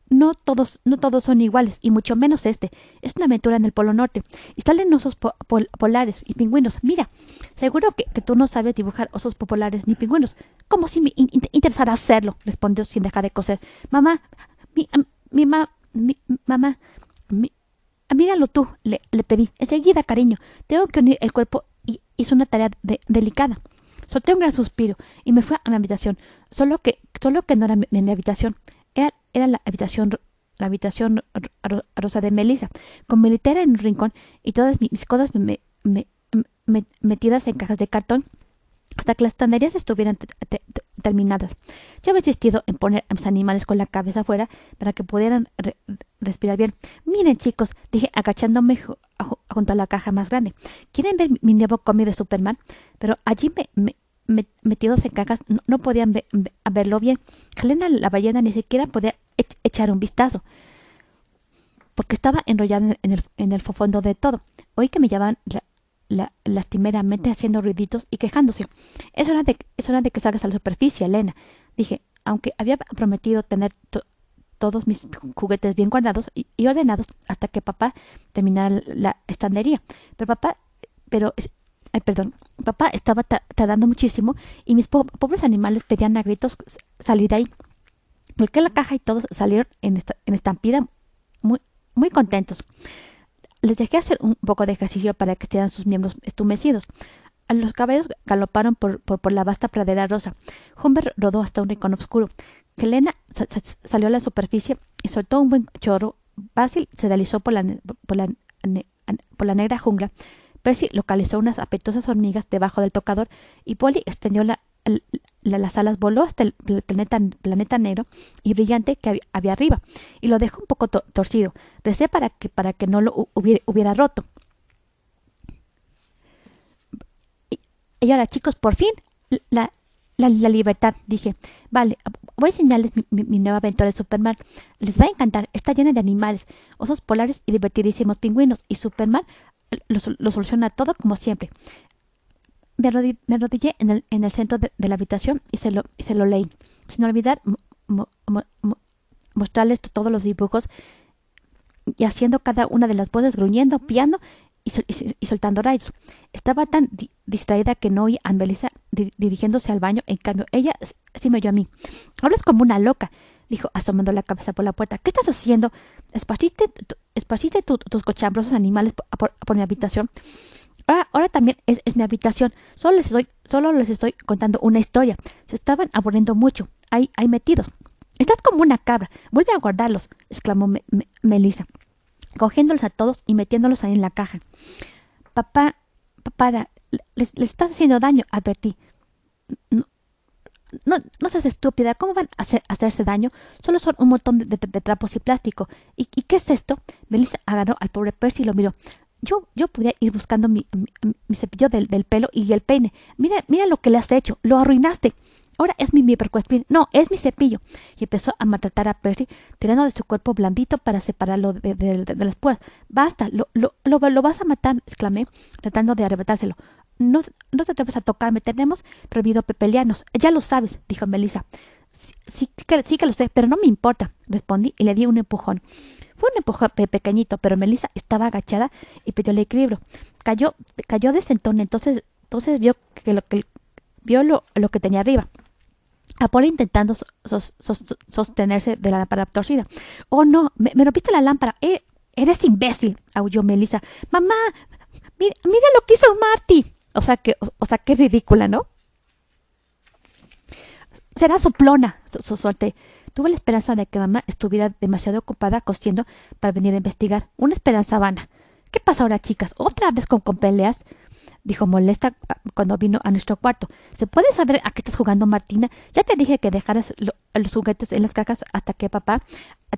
no 0.08 0.34
todos, 0.34 0.80
no 0.84 0.98
todos 0.98 1.24
son 1.24 1.40
iguales, 1.40 1.78
y 1.80 1.90
mucho 1.90 2.16
menos 2.16 2.46
este. 2.46 2.70
Es 3.02 3.12
una 3.16 3.26
aventura 3.26 3.56
en 3.56 3.64
el 3.64 3.72
Polo 3.72 3.92
Norte. 3.92 4.22
Y 4.56 4.62
salen 4.62 4.92
osos 4.92 5.16
polares 5.16 6.22
y 6.24 6.34
pingüinos. 6.34 6.78
Mira, 6.82 7.10
seguro 7.54 7.92
que, 7.92 8.04
tú 8.20 8.36
no 8.36 8.46
sabes 8.46 8.74
dibujar 8.74 9.08
osos 9.12 9.34
populares 9.34 9.86
ni 9.86 9.94
pingüinos. 9.94 10.36
¿Cómo 10.68 10.88
si 10.88 11.00
me 11.00 11.12
interesara 11.16 11.92
hacerlo? 11.92 12.36
respondió 12.44 12.84
sin 12.84 13.02
dejar 13.02 13.24
de 13.24 13.30
coser. 13.30 13.60
Mamá, 13.90 14.22
mi, 14.74 14.88
mi, 15.30 15.46
mi 15.92 16.18
mamá, 16.46 16.78
mi, 17.28 17.52
míralo 18.14 18.46
tú, 18.46 18.68
le, 18.82 19.00
le, 19.10 19.24
pedí. 19.24 19.50
Enseguida, 19.58 20.02
cariño, 20.02 20.36
tengo 20.66 20.86
que 20.86 21.00
unir 21.00 21.18
el 21.20 21.32
cuerpo 21.32 21.64
y 21.84 22.00
hizo 22.16 22.34
una 22.34 22.46
tarea 22.46 22.70
delicada. 23.08 23.60
Solté 24.08 24.34
un 24.34 24.40
gran 24.40 24.52
suspiro 24.52 24.96
y 25.24 25.32
me 25.32 25.42
fui 25.42 25.56
a 25.62 25.70
mi 25.70 25.76
habitación. 25.76 26.18
Solo 26.50 26.78
que, 26.78 27.00
solo 27.20 27.42
que 27.42 27.56
no 27.56 27.64
era 27.64 27.76
mi 27.76 28.10
habitación. 28.10 28.56
Era, 29.34 29.46
la 29.46 29.60
habitación 29.66 30.10
la 30.58 30.66
habitación 30.66 31.24
rosa 31.96 32.20
de 32.20 32.30
Melissa, 32.30 32.68
con 33.06 33.20
mi 33.20 33.28
litera 33.28 33.62
en 33.62 33.70
un 33.70 33.78
rincón 33.78 34.12
y 34.42 34.52
todas 34.52 34.80
mis 34.80 35.04
cosas 35.04 35.30
metidas 37.02 37.48
en 37.48 37.56
cajas 37.56 37.78
de 37.78 37.88
cartón 37.88 38.24
hasta 38.96 39.14
que 39.14 39.24
las 39.24 39.32
estanterías 39.32 39.74
estuvieran 39.74 40.16
terminadas. 41.02 41.56
Yo 42.02 42.10
había 42.10 42.20
insistido 42.20 42.62
en 42.66 42.76
poner 42.76 43.04
a 43.08 43.14
mis 43.14 43.26
animales 43.26 43.66
con 43.66 43.78
la 43.78 43.86
cabeza 43.86 44.20
afuera 44.20 44.48
para 44.78 44.92
que 44.92 45.02
pudieran 45.02 45.48
respirar 46.20 46.56
bien. 46.56 46.74
Miren, 47.04 47.36
chicos, 47.36 47.70
dije 47.90 48.10
agachándome 48.12 48.78
junto 49.50 49.72
a 49.72 49.76
la 49.76 49.86
caja 49.86 50.12
más 50.12 50.30
grande. 50.30 50.54
¿Quieren 50.92 51.16
ver 51.16 51.30
mi 51.42 51.54
nuevo 51.54 51.78
cómic 51.78 52.06
de 52.06 52.12
Superman? 52.12 52.58
Pero 52.98 53.16
allí 53.24 53.52
me, 53.74 53.96
metidos 54.62 55.04
en 55.04 55.10
cajas 55.10 55.40
no, 55.66 55.78
podían 55.78 56.14
verlo 56.70 57.00
bien. 57.00 57.18
Helena 57.60 57.88
la 57.88 58.08
ballena 58.10 58.40
ni 58.42 58.52
siquiera 58.52 58.86
podía 58.86 59.16
echar 59.62 59.90
un 59.90 60.00
vistazo 60.00 60.42
porque 61.94 62.16
estaba 62.16 62.42
enrollada 62.46 62.96
en 63.02 63.12
el, 63.12 63.24
en 63.36 63.52
el 63.52 63.62
fondo 63.62 64.00
de 64.00 64.14
todo. 64.14 64.42
Oí 64.74 64.88
que 64.88 64.98
me 64.98 65.08
llamaban 65.08 65.38
la, 66.08 66.32
lastimeramente 66.44 67.30
haciendo 67.30 67.62
ruiditos 67.62 68.06
y 68.10 68.18
quejándose. 68.18 68.66
Es 69.12 69.28
hora, 69.28 69.42
de, 69.42 69.56
es 69.76 69.88
hora 69.88 70.00
de 70.02 70.10
que 70.10 70.20
salgas 70.20 70.44
a 70.44 70.48
la 70.48 70.54
superficie, 70.54 71.06
Elena. 71.06 71.34
Dije, 71.76 72.02
aunque 72.24 72.52
había 72.58 72.76
prometido 72.76 73.42
tener 73.42 73.72
todos 74.58 74.86
mis 74.86 75.06
juguetes 75.34 75.74
bien 75.74 75.90
guardados 75.90 76.30
y, 76.34 76.46
ordenados 76.66 77.08
hasta 77.28 77.48
que 77.48 77.62
papá 77.62 77.94
terminara 78.32 78.80
la 78.86 79.16
estandería. 79.26 79.80
Pero 80.16 80.26
papá, 80.26 80.58
pero 81.08 81.34
Ay, 81.92 82.00
perdón. 82.00 82.34
Papá 82.64 82.88
estaba 82.88 83.22
tardando 83.22 83.86
muchísimo 83.86 84.34
y 84.64 84.74
mis 84.74 84.88
pobres 84.88 85.44
animales 85.44 85.84
pedían 85.84 86.16
a 86.16 86.24
gritos 86.24 86.56
salir 86.98 87.28
de 87.28 87.36
ahí. 87.36 87.48
Volqué 88.36 88.60
la 88.60 88.70
caja 88.70 88.94
y 88.94 88.98
todos 88.98 89.24
salieron 89.30 89.66
en, 89.80 90.02
estampida 90.26 90.86
muy, 91.40 91.60
muy 91.94 92.10
contentos. 92.10 92.64
Les 93.62 93.76
dejé 93.76 93.96
hacer 93.96 94.18
un 94.20 94.34
poco 94.34 94.66
de 94.66 94.72
ejercicio 94.72 95.14
para 95.14 95.36
que 95.36 95.44
estuvieran 95.44 95.70
sus 95.70 95.86
miembros 95.86 96.16
estumecidos. 96.22 96.84
Los 97.48 97.72
caballos 97.72 98.08
galoparon 98.26 98.74
por, 98.74 99.00
por, 99.00 99.32
la 99.32 99.44
vasta 99.44 99.68
pradera 99.68 100.06
rosa. 100.06 100.34
Humber 100.82 101.14
rodó 101.16 101.42
hasta 101.42 101.62
un 101.62 101.68
rincón 101.68 101.94
oscuro. 101.94 102.28
Helena 102.76 103.14
salió 103.84 104.08
a 104.08 104.10
la 104.10 104.20
superficie 104.20 104.78
y 105.02 105.08
soltó 105.08 105.40
un 105.40 105.50
buen 105.50 105.66
chorro. 105.80 106.16
Basil 106.54 106.88
se 106.96 107.08
deslizó 107.08 107.40
por 107.40 107.52
la, 107.52 107.64
por 108.06 108.16
la, 108.16 108.28
por 109.36 109.46
la 109.46 109.54
negra 109.54 109.78
jungla. 109.78 110.10
Percy 110.62 110.88
localizó 110.92 111.38
unas 111.38 111.58
apetosas 111.58 112.08
hormigas 112.08 112.48
debajo 112.48 112.80
del 112.80 112.90
tocador 112.90 113.28
y 113.64 113.74
Polly 113.74 114.02
extendió 114.06 114.42
la, 114.44 114.60
las 115.42 115.78
alas, 115.78 115.98
voló 115.98 116.22
hasta 116.22 116.42
el 116.42 116.52
planeta, 116.52 117.18
planeta 117.42 117.78
negro 117.78 118.06
y 118.42 118.54
brillante 118.54 118.96
que 118.96 119.20
había, 119.32 119.52
arriba 119.52 119.82
y 120.20 120.28
lo 120.28 120.38
dejó 120.38 120.60
un 120.60 120.66
poco 120.66 120.88
torcido. 120.88 121.54
Recé 121.82 122.08
para 122.08 122.30
que, 122.30 122.48
para 122.48 122.72
que 122.72 122.86
no 122.86 123.00
lo 123.00 123.28
hubiera, 123.34 123.60
hubiera 123.66 123.94
roto. 123.94 124.24
Y 128.00 128.10
ahora, 128.10 128.26
chicos, 128.26 128.54
por 128.54 128.74
fin, 128.74 128.90
la, 129.48 129.72
la, 130.16 130.28
libertad, 130.28 130.94
dije. 131.06 131.34
Vale, 131.70 131.96
voy 132.36 132.48
a 132.48 132.52
enseñarles 132.52 132.92
mi, 133.10 133.38
nueva 133.38 133.58
aventura 133.58 133.86
de 133.86 133.96
Superman. 133.96 134.34
Les 134.78 135.00
va 135.00 135.06
a 135.06 135.08
encantar. 135.08 135.48
Está 135.52 135.72
llena 135.72 135.92
de 135.92 136.00
animales, 136.00 136.46
osos 136.76 137.00
polares 137.00 137.40
y 137.46 137.52
divertidísimos 137.52 138.18
pingüinos. 138.18 138.64
Y 138.68 138.76
Superman 138.76 139.22
lo, 139.88 140.30
soluciona 140.30 140.70
todo 140.70 140.94
como 140.94 141.16
siempre. 141.16 141.50
Me, 142.76 142.88
arrodillé 142.88 143.76
en 143.78 143.90
el, 143.90 144.04
en 144.10 144.24
el 144.24 144.30
centro 144.30 144.58
de, 144.58 144.72
la 144.78 144.94
habitación 144.94 145.42
y 145.50 145.58
se 145.58 145.70
lo, 145.70 145.84
y 145.96 146.02
se 146.02 146.14
lo 146.14 146.26
leí. 146.26 146.48
Sin 146.88 147.04
olvidar 147.04 147.40
mostrarles 149.34 149.80
todos 149.80 150.10
los 150.10 150.24
dibujos 150.24 150.68
y 151.96 152.04
haciendo 152.04 152.38
cada 152.38 152.66
una 152.66 152.86
de 152.86 152.94
las 152.94 153.10
voces 153.10 153.36
gruñendo, 153.36 153.78
piano 153.78 154.18
y, 154.64 155.26
soltando 155.26 155.62
rayos. 155.62 155.92
Estaba 156.32 156.66
tan 156.66 156.88
distraída 157.26 157.74
que 157.74 157.90
no 157.90 158.04
oí 158.04 158.18
a 158.24 158.32
Melissa 158.32 158.70
dirigiéndose 158.90 159.72
al 159.72 159.80
baño. 159.80 160.02
En 160.06 160.16
cambio, 160.16 160.46
ella 160.52 160.72
sí 161.14 161.30
me 161.30 161.38
oyó 161.38 161.50
a 161.50 161.52
mí. 161.52 161.68
Hablas 162.22 162.42
como 162.42 162.62
una 162.62 162.78
loca, 162.78 163.10
dijo, 163.50 163.70
asomando 163.74 164.12
la 164.12 164.22
cabeza 164.22 164.52
por 164.52 164.64
la 164.64 164.72
puerta. 164.72 164.98
¿Qué 164.98 165.10
estás 165.10 165.28
haciendo? 165.28 165.70
¿Esparciste, 166.12 167.62
tus 167.62 168.02
cochambrosos 168.02 168.54
animales 168.54 168.94
por, 168.94 169.56
mi 169.56 169.62
habitación? 169.62 170.08
Ahora, 170.86 171.08
ahora 171.12 171.28
también 171.28 171.56
es, 171.66 171.96
mi 171.96 172.02
habitación. 172.02 172.52
Solo 172.74 172.96
les, 172.96 173.06
estoy, 173.06 173.28
solo 173.48 173.72
les 173.72 173.90
estoy 173.90 174.12
contando 174.12 174.58
una 174.60 174.78
historia. 174.78 175.16
Se 175.46 175.56
estaban 175.56 175.90
aburriendo 175.92 176.34
mucho. 176.34 176.68
Ahí, 176.90 177.10
ahí 177.16 177.28
metidos. 177.28 177.70
Estás 178.18 178.36
como 178.42 178.62
una 178.62 178.78
cabra. 178.78 179.10
Vuelve 179.30 179.52
a 179.52 179.58
guardarlos, 179.58 180.08
exclamó 180.30 180.70
Melissa 181.22 181.66
cogiéndolos 182.38 182.84
a 182.84 182.90
todos 182.90 183.22
y 183.26 183.34
metiéndolos 183.34 183.84
ahí 183.84 183.92
en 183.92 184.00
la 184.00 184.10
caja. 184.10 184.40
Papá, 185.32 185.76
papá, 186.22 186.68
les, 187.14 187.32
estás 187.34 187.72
haciendo 187.72 188.00
daño, 188.00 188.24
advertí. 188.30 188.76
No, 189.70 190.96
no, 191.20 191.28
seas 191.28 191.46
estúpida, 191.46 191.94
¿cómo 191.94 192.14
van 192.14 192.28
a, 192.36 192.42
hacer, 192.42 192.62
hacerse 192.68 193.04
daño? 193.04 193.30
Solo 193.64 193.78
son 193.78 193.94
un 193.98 194.08
montón 194.08 194.38
de, 194.38 194.58
trapos 194.58 195.14
y 195.14 195.20
plástico. 195.20 195.68
¿Y, 195.96 196.06
qué 196.06 196.36
es 196.36 196.50
esto? 196.50 196.80
Melissa 197.08 197.38
agarró 197.46 197.76
al 197.78 197.90
pobre 197.90 198.12
Percy 198.12 198.42
y 198.42 198.46
lo 198.46 198.54
miró. 198.54 198.72
Yo, 199.24 199.48
yo 199.54 199.68
podía 199.68 199.94
ir 200.00 200.12
buscando 200.12 200.48
mi, 200.48 200.66
mi, 201.28 201.36
cepillo 201.36 201.68
del, 201.68 201.86
del, 201.86 202.04
pelo 202.04 202.28
y 202.32 202.52
el 202.52 202.60
peine. 202.60 202.92
Mira, 203.16 203.44
mira 203.48 203.66
lo 203.66 203.78
que 203.78 203.90
le 203.90 203.98
has 203.98 204.12
hecho. 204.12 204.38
Lo 204.42 204.58
arruinaste. 204.58 205.14
Ahora 205.56 205.74
es 205.78 205.92
mi, 205.92 206.02
mi 206.02 206.16
No, 206.68 206.88
es 206.92 207.10
mi 207.10 207.16
cepillo. 207.16 207.58
Y 207.96 208.04
empezó 208.04 208.34
a 208.38 208.44
maltratar 208.44 208.88
a 208.88 208.94
Percy, 208.94 209.28
tirando 209.58 209.84
de 209.84 209.92
su 209.92 210.04
cuerpo 210.04 210.34
blandito 210.34 210.78
para 210.78 211.00
separarlo 211.00 211.52
de, 211.52 212.04
las 212.16 212.36
púas. 212.36 212.58
Basta, 212.88 213.28
lo, 213.30 213.48
lo, 213.54 213.74
lo, 213.84 214.22
vas 214.22 214.40
a 214.40 214.44
matar, 214.44 214.76
exclamé, 214.86 215.26
tratando 215.60 215.94
de 215.94 216.04
arrebatárselo. 216.04 216.56
No, 216.98 217.22
no 217.52 217.64
te 217.64 217.72
atreves 217.72 217.96
a 217.96 218.00
tocarme, 218.00 218.40
tenemos 218.40 218.84
prohibido 219.08 219.42
pepelianos. 219.42 220.04
Ya 220.12 220.30
lo 220.30 220.40
sabes, 220.40 220.80
dijo 220.88 221.06
Melissa. 221.06 221.44
Sí, 222.32 222.48
que, 222.66 222.82
sí 222.82 222.96
que 222.96 223.06
lo 223.06 223.12
sé, 223.12 223.28
pero 223.32 223.46
no 223.46 223.56
me 223.56 223.68
importa, 223.68 224.12
respondí 224.26 224.74
y 224.76 224.84
le 224.84 224.94
di 224.94 225.06
un 225.06 225.18
empujón. 225.18 225.62
Fue 226.24 226.30
un 226.32 226.38
empujón 226.38 226.70
pequeñito, 226.70 227.36
pero 227.36 227.58
Melissa 227.58 227.90
estaba 227.94 228.28
agachada 228.28 228.72
y 229.04 229.12
pidió 229.12 229.32
el 229.32 229.40
equilibrio. 229.40 229.78
Cayó, 230.22 230.54
cayó 230.86 231.12
de 231.12 231.20
sentón, 231.20 231.60
entonces, 231.60 232.02
entonces 232.22 232.60
vio 232.60 232.78
que 232.94 233.12
lo 233.12 233.20
que 233.20 233.44
vio 234.04 234.22
lo, 234.22 234.42
que 234.70 234.80
tenía 234.80 235.00
arriba. 235.00 235.28
Apolo 236.18 236.46
intentando 236.46 236.96
sostenerse 238.08 238.76
de 238.76 238.90
la 238.90 239.00
lámpara 239.00 239.26
torcida. 239.26 239.66
Oh, 240.08 240.24
no, 240.24 240.50
me, 240.56 240.72
rompiste 240.82 241.12
la 241.12 241.20
lámpara. 241.20 241.56
Eh, 241.60 241.82
eres 242.16 242.42
imbécil, 242.42 242.98
aulló 243.12 243.42
Melissa. 243.42 243.82
Mamá, 244.10 244.34
mira, 245.18 245.34
mira, 245.44 245.66
lo 245.74 245.82
que 245.82 245.92
hizo 245.92 246.06
Marty. 246.18 246.72
O 246.94 247.02
sea 247.02 247.18
que, 247.18 247.36
o, 247.58 247.66
sea, 247.66 247.76
qué 247.76 247.96
ridícula, 247.96 248.48
¿no? 248.48 248.66
Será 251.16 251.38
soplona, 251.38 252.00
so, 252.22 252.38
solté. 252.38 252.74
Tuve 253.14 253.30
la 253.30 253.36
esperanza 253.36 253.74
de 253.74 253.86
que 253.86 253.98
mamá 253.98 254.24
estuviera 254.26 254.74
demasiado 254.80 255.20
ocupada 255.20 255.60
cosiendo 255.60 256.04
para 256.40 256.52
venir 256.52 256.74
a 256.74 256.78
investigar. 256.78 257.28
Una 257.36 257.54
esperanza 257.54 257.98
vana. 257.98 258.28
¿Qué 258.70 258.80
pasa 258.80 259.04
ahora, 259.04 259.20
chicas? 259.20 259.54
¿Otra 259.56 259.90
vez 259.92 260.06
con, 260.06 260.20
peleas? 260.20 260.84
dijo 261.44 261.66
molesta 261.66 262.16
ah, 262.28 262.38
cuando 262.54 262.76
vino 262.76 262.98
a 263.04 263.10
nuestro 263.10 263.36
cuarto. 263.36 263.68
¿Se 263.96 264.06
puede 264.06 264.32
saber 264.32 264.60
a 264.64 264.70
qué 264.72 264.80
estás 264.80 264.96
jugando, 264.96 265.26
Martina? 265.26 265.70
Ya 265.92 266.02
te 266.02 266.16
dije 266.16 266.38
que 266.38 266.50
dejaras 266.50 266.92
los 266.98 267.54
juguetes 267.54 267.92
en 267.92 268.02
las 268.02 268.12
cajas 268.12 268.44
hasta 268.52 268.72
que 268.72 268.90
papá 268.90 269.22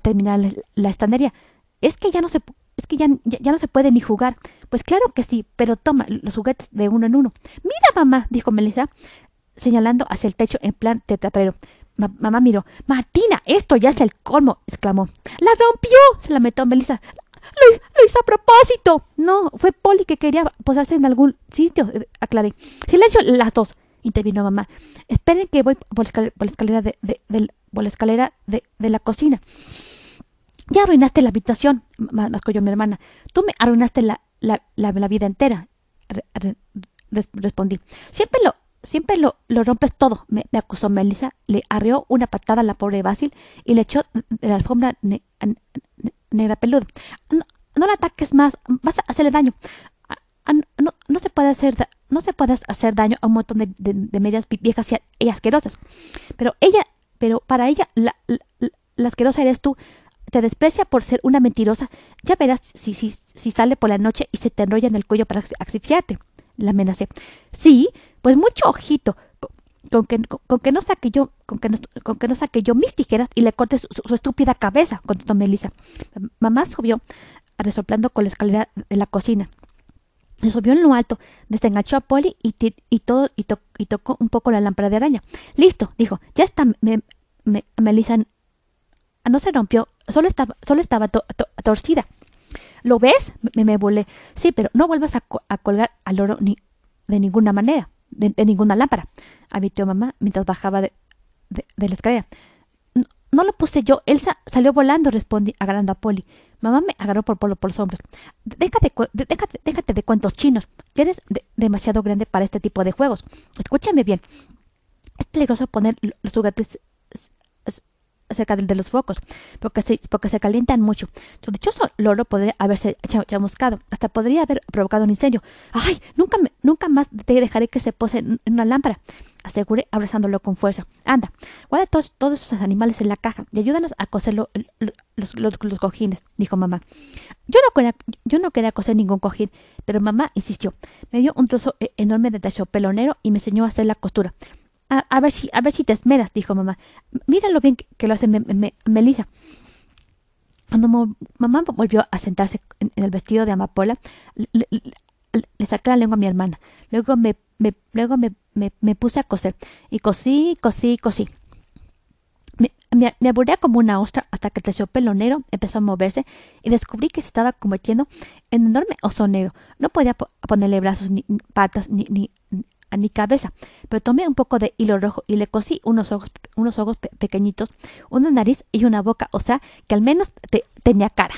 terminara 0.01 0.37
la, 0.37 0.49
la 0.75 0.89
estandería. 0.89 1.33
Es 1.81 1.97
que 1.97 2.09
ya 2.09 2.21
no 2.21 2.29
se 2.29 2.41
es 2.77 2.85
que 2.85 2.95
ya, 2.95 3.07
ya, 3.25 3.51
no 3.51 3.59
se 3.59 3.67
puede 3.67 3.91
ni 3.91 3.99
jugar. 3.99 4.37
Pues 4.69 4.83
claro 4.83 5.11
que 5.13 5.23
sí, 5.23 5.45
pero 5.55 5.75
toma 5.75 6.05
los 6.07 6.35
juguetes 6.35 6.69
de 6.71 6.89
uno 6.89 7.07
en 7.07 7.15
uno. 7.15 7.33
Mira, 7.63 7.75
mamá, 7.95 8.27
dijo 8.29 8.51
Melissa, 8.51 8.87
señalando 9.55 10.05
hacia 10.09 10.27
el 10.27 10.35
techo 10.35 10.59
en 10.61 10.73
plan 10.73 11.03
teatrero. 11.05 11.55
Mamá 11.97 12.39
miró. 12.39 12.65
Martina, 12.85 13.41
esto 13.45 13.75
ya 13.75 13.89
es 13.89 14.01
el 14.01 14.13
colmo, 14.15 14.59
exclamó. 14.67 15.09
¡La 15.39 15.51
rompió! 15.51 15.97
se 16.21 16.33
lamentó 16.33 16.65
Melissa. 16.65 17.01
Lo, 17.41 18.05
hizo 18.05 18.19
a 18.19 18.23
propósito. 18.23 19.05
No, 19.17 19.49
fue 19.55 19.71
Polly 19.71 20.05
que 20.05 20.17
quería 20.17 20.43
posarse 20.63 20.95
en 20.95 21.05
algún 21.05 21.35
sitio, 21.51 21.89
eh, 21.93 22.07
aclaré. 22.19 22.53
Silencio 22.87 23.21
las 23.23 23.53
dos, 23.53 23.75
intervino 24.03 24.43
mamá. 24.43 24.67
Esperen 25.07 25.47
que 25.47 25.63
voy 25.63 25.75
por 25.75 26.05
la 26.05 26.31
escalera, 26.45 26.81
de, 26.81 26.97
por 27.73 27.83
la 27.83 27.89
escalera 27.89 28.33
de, 28.45 28.63
la 28.79 28.99
cocina. 28.99 29.41
Ya 30.69 30.83
arruinaste 30.83 31.21
la 31.21 31.29
habitación, 31.29 31.83
mascolló 31.97 32.61
mi 32.61 32.69
hermana. 32.69 32.99
Tú 33.31 33.43
me 33.45 33.53
arruinaste 33.57 34.01
la, 34.01 34.21
la, 34.41 34.61
la, 34.75 35.07
vida 35.07 35.25
entera, 35.25 35.67
respondí. 37.33 37.79
Siempre 38.11 38.41
lo, 38.43 38.55
siempre 38.97 39.17
lo, 39.17 39.35
lo 39.47 39.63
rompes 39.63 39.91
todo, 39.95 40.25
me, 40.27 40.43
acusó 40.53 40.89
Melissa. 40.89 41.29
Le 41.45 41.61
arreó 41.69 42.05
una 42.07 42.25
patada 42.25 42.61
a 42.61 42.63
la 42.63 42.73
pobre 42.73 43.03
Basil 43.03 43.31
y 43.63 43.75
le 43.75 43.81
echó 43.81 44.01
de 44.13 44.47
la 44.47 44.55
alfombra 44.55 44.97
negra 46.31 46.55
peluda. 46.55 46.87
No, 47.29 47.45
no 47.75 47.85
la 47.85 47.93
ataques 47.93 48.33
más, 48.33 48.57
vas 48.67 48.97
a 48.97 49.03
hacerle 49.07 49.29
daño. 49.29 49.53
No, 50.79 50.93
no, 51.07 51.19
se 51.19 51.29
puede 51.29 51.49
hacer 51.49 51.75
no 52.09 52.21
se 52.21 52.33
puede 52.33 52.57
hacer 52.67 52.95
daño 52.95 53.17
a 53.21 53.27
un 53.27 53.33
montón 53.33 53.59
de, 53.59 53.67
de, 53.77 54.19
medias 54.19 54.47
viejas 54.49 54.91
y, 55.19 55.29
asquerosas. 55.29 55.77
Pero 56.35 56.55
ella, 56.59 56.81
pero 57.19 57.43
para 57.45 57.67
ella 57.69 57.89
la, 57.93 58.15
la, 58.25 59.07
asquerosa 59.07 59.43
eres 59.43 59.61
tú. 59.61 59.77
Te 60.31 60.41
desprecia 60.41 60.85
por 60.85 61.03
ser 61.03 61.19
una 61.21 61.39
mentirosa. 61.39 61.91
Ya 62.23 62.35
verás 62.35 62.61
si, 62.73 62.95
si, 62.95 63.13
si 63.35 63.51
sale 63.51 63.75
por 63.75 63.89
la 63.89 63.99
noche 63.99 64.27
y 64.31 64.37
se 64.37 64.49
te 64.49 64.63
enrolla 64.63 64.87
en 64.87 64.95
el 64.95 65.05
cuello 65.05 65.27
para 65.27 65.43
asfixiarte. 65.59 66.17
La 66.57 66.71
amenacé. 66.71 67.07
Sí, 67.51 67.89
pues 68.21 68.35
mucho 68.35 68.69
ojito 68.69 69.15
con 69.89 70.05
que, 70.05 70.21
con, 70.21 70.59
que 70.59 70.71
no 70.71 70.81
saque 70.81 71.11
yo, 71.11 71.31
con 71.45 71.59
que 71.59 71.69
no, 71.69 71.77
que 72.19 72.27
no 72.27 72.35
saque 72.35 72.61
yo 72.61 72.75
mis 72.75 72.93
tijeras 72.95 73.29
y 73.35 73.41
le 73.41 73.53
corte 73.53 73.77
su, 73.77 74.13
estúpida 74.13 74.55
cabeza, 74.55 75.01
contestó 75.05 75.35
Melissa. 75.35 75.71
Mamá 76.39 76.65
subió, 76.65 77.01
resoplando 77.57 78.09
con 78.09 78.25
la 78.25 78.29
escalera 78.29 78.69
de 78.89 78.95
la 78.95 79.05
cocina. 79.05 79.49
Se 80.37 80.51
subió 80.51 80.73
en 80.73 80.83
lo 80.83 80.93
alto, 80.93 81.19
desenganchó 81.49 81.97
a 81.97 82.01
Polly 82.01 82.35
y, 82.43 82.53
y 82.89 82.99
todo 82.99 83.29
y, 83.35 83.45
y, 83.77 83.85
tocó 83.85 84.17
un 84.19 84.29
poco 84.29 84.51
la 84.51 84.61
lámpara 84.61 84.89
de 84.89 84.97
araña. 84.97 85.23
Listo, 85.55 85.91
dijo. 85.97 86.19
Ya 86.35 86.43
está, 86.43 86.65
me, 86.81 87.01
Melissa 87.77 88.17
no 89.29 89.39
se 89.39 89.51
rompió, 89.51 89.87
solo 90.07 90.27
estaba, 90.27 90.55
solo 90.65 90.81
estaba 90.81 91.07
torcida. 91.07 92.07
¿Lo 92.83 92.99
ves? 92.99 93.33
Me, 93.55 93.65
me 93.65 93.77
volé. 93.77 94.07
Sí, 94.35 94.51
pero 94.51 94.69
no 94.73 94.87
vuelvas 94.87 95.15
a, 95.15 95.23
a 95.49 95.57
colgar 95.57 95.91
al 96.05 96.19
oro 96.19 96.37
ni 96.39 96.57
de 97.07 97.19
ninguna 97.19 97.53
manera 97.53 97.89
de, 98.09 98.45
ninguna 98.45 98.75
lámpara, 98.75 99.07
advirtió 99.49 99.85
mamá 99.85 100.15
mientras 100.19 100.45
bajaba 100.45 100.81
de, 100.81 100.93
de, 101.49 101.87
la 101.87 101.93
escalera. 101.93 102.27
No, 103.31 103.43
lo 103.43 103.53
puse 103.53 103.83
yo, 103.83 104.01
Elsa 104.05 104.37
salió 104.45 104.73
volando, 104.73 105.11
respondí 105.11 105.53
agarrando 105.59 105.91
a 105.91 105.95
Polly. 105.95 106.25
Mamá 106.61 106.81
me 106.81 106.95
agarró 106.97 107.23
por, 107.23 107.37
por, 107.37 107.69
los 107.69 107.79
hombros. 107.79 107.99
Déjate, 108.45 108.91
déjate, 109.13 109.61
déjate 109.63 109.93
de 109.93 110.03
cuentos 110.03 110.33
chinos. 110.33 110.67
eres 110.95 111.21
demasiado 111.55 112.01
grande 112.01 112.25
para 112.25 112.45
este 112.45 112.59
tipo 112.59 112.83
de 112.83 112.93
juegos. 112.93 113.23
Escúchame 113.59 114.03
bien. 114.03 114.21
Es 115.19 115.25
peligroso 115.27 115.67
poner 115.67 115.97
los 116.01 116.33
juguetes 116.33 116.79
cerca 118.29 118.55
de 118.55 118.75
los 118.75 118.89
focos, 118.89 119.17
porque 119.59 119.81
se, 119.81 119.99
porque 120.09 120.29
se 120.29 120.39
calientan 120.39 120.81
mucho. 120.81 121.07
Su 121.41 121.51
dichoso 121.51 121.89
loro 121.97 122.25
podría 122.25 122.55
haberse 122.59 122.97
chamuscado, 123.27 123.79
hasta 123.89 124.09
podría 124.09 124.43
haber 124.43 124.61
provocado 124.71 125.03
un 125.03 125.09
incendio. 125.09 125.41
¡Ay! 125.71 126.01
Nunca, 126.15 126.37
nunca 126.61 126.89
más 126.89 127.07
te 127.25 127.33
dejaré 127.33 127.67
que 127.67 127.79
se 127.79 127.93
pose 127.93 128.19
en 128.19 128.39
una 128.45 128.65
lámpara, 128.65 128.99
aseguré 129.43 129.87
abrazándolo 129.91 130.39
con 130.39 130.55
fuerza. 130.55 130.85
Anda, 131.05 131.31
guarda 131.69 131.85
todos, 131.87 132.13
todos 132.17 132.41
esos 132.41 132.61
animales 132.61 133.01
en 133.01 133.09
la 133.09 133.15
caja 133.15 133.45
y 133.51 133.59
ayúdanos 133.59 133.93
a 133.97 134.05
coser 134.05 134.33
los, 134.33 134.49
los, 135.15 135.57
cojines, 135.79 136.23
dijo 136.37 136.57
mamá. 136.57 136.81
Yo 137.47 137.59
no, 137.65 137.73
quería, 137.73 137.95
yo 138.25 138.39
no 138.39 138.51
quería 138.51 138.71
coser 138.71 138.95
ningún 138.95 139.19
cojín, 139.19 139.51
pero 139.85 140.01
mamá 140.01 140.31
insistió. 140.35 140.73
Me 141.11 141.19
dio 141.19 141.33
un 141.35 141.47
trozo 141.47 141.75
e-, 141.79 141.91
enorme 141.97 142.29
de 142.31 142.39
pelonero 142.69 143.17
y 143.23 143.31
me 143.31 143.37
enseñó 143.37 143.63
a 143.63 143.67
hacer 143.67 143.85
la 143.85 143.95
costura. 143.95 144.33
A, 144.89 145.19
ver 145.19 145.31
si, 145.31 145.49
a 145.51 145.61
ver 145.61 145.73
si 145.73 145.83
te 145.83 145.93
esmeras, 145.93 146.31
dijo 146.33 146.55
mamá. 146.55 146.77
Mira 147.25 147.49
lo 147.49 147.59
bien 147.59 147.75
que, 147.75 148.07
lo 148.07 148.13
hace 148.13 148.27
Melissa. 148.85 149.27
Cuando 150.69 151.15
mamá 151.37 151.63
volvió 151.73 152.07
a 152.09 152.19
sentarse 152.19 152.61
en, 152.79 152.91
el 152.95 153.09
vestido 153.09 153.45
de 153.45 153.51
amapola, 153.51 153.99
le, 154.35 154.67
le, 154.69 154.93
la 155.83 155.95
lengua 155.95 156.15
a 156.15 156.17
mi 156.17 156.27
hermana. 156.27 156.59
Luego 156.89 157.17
me, 157.17 157.35
me 157.57 157.73
luego 157.91 158.17
me, 158.17 158.31
me, 158.53 158.95
puse 158.95 159.19
a 159.19 159.23
coser. 159.23 159.55
Y 159.89 159.99
cosí, 159.99 160.57
cosí, 160.61 160.97
cosí. 160.97 161.29
Me, 162.57 162.73
me, 163.19 163.29
aburría 163.29 163.57
como 163.57 163.79
una 163.79 163.99
ostra 163.99 164.27
hasta 164.31 164.49
que 164.49 164.59
el 164.59 164.63
terciopelo 164.63 165.13
empezó 165.51 165.77
a 165.77 165.81
moverse 165.81 166.25
y 166.63 166.69
descubrí 166.69 167.09
que 167.09 167.21
se 167.21 167.27
estaba 167.27 167.53
convirtiendo 167.53 168.07
en 168.51 168.67
enorme 168.67 168.97
oso 169.03 169.27
negro. 169.27 169.53
No 169.77 169.89
podía 169.89 170.15
ponerle 170.15 170.79
brazos 170.79 171.11
ni 171.11 171.23
patas 171.53 171.89
ni, 171.89 172.31
a 172.89 172.97
mi 172.97 173.09
cabeza, 173.09 173.51
pero 173.89 174.01
tomé 174.01 174.27
un 174.27 174.35
poco 174.35 174.59
de 174.59 174.73
hilo 174.77 174.97
rojo 174.99 175.23
y 175.27 175.35
le 175.35 175.47
cosí 175.47 175.81
unos 175.83 176.11
ojos, 176.11 176.31
unos 176.55 176.79
ojos 176.79 176.97
pequeñitos, 177.17 177.69
una 178.09 178.31
nariz 178.31 178.63
y 178.71 178.85
una 178.85 179.01
boca, 179.01 179.29
o 179.31 179.39
sea, 179.39 179.61
que 179.87 179.95
al 179.95 180.01
menos 180.01 180.31
tenía 180.83 181.09
cara. 181.09 181.35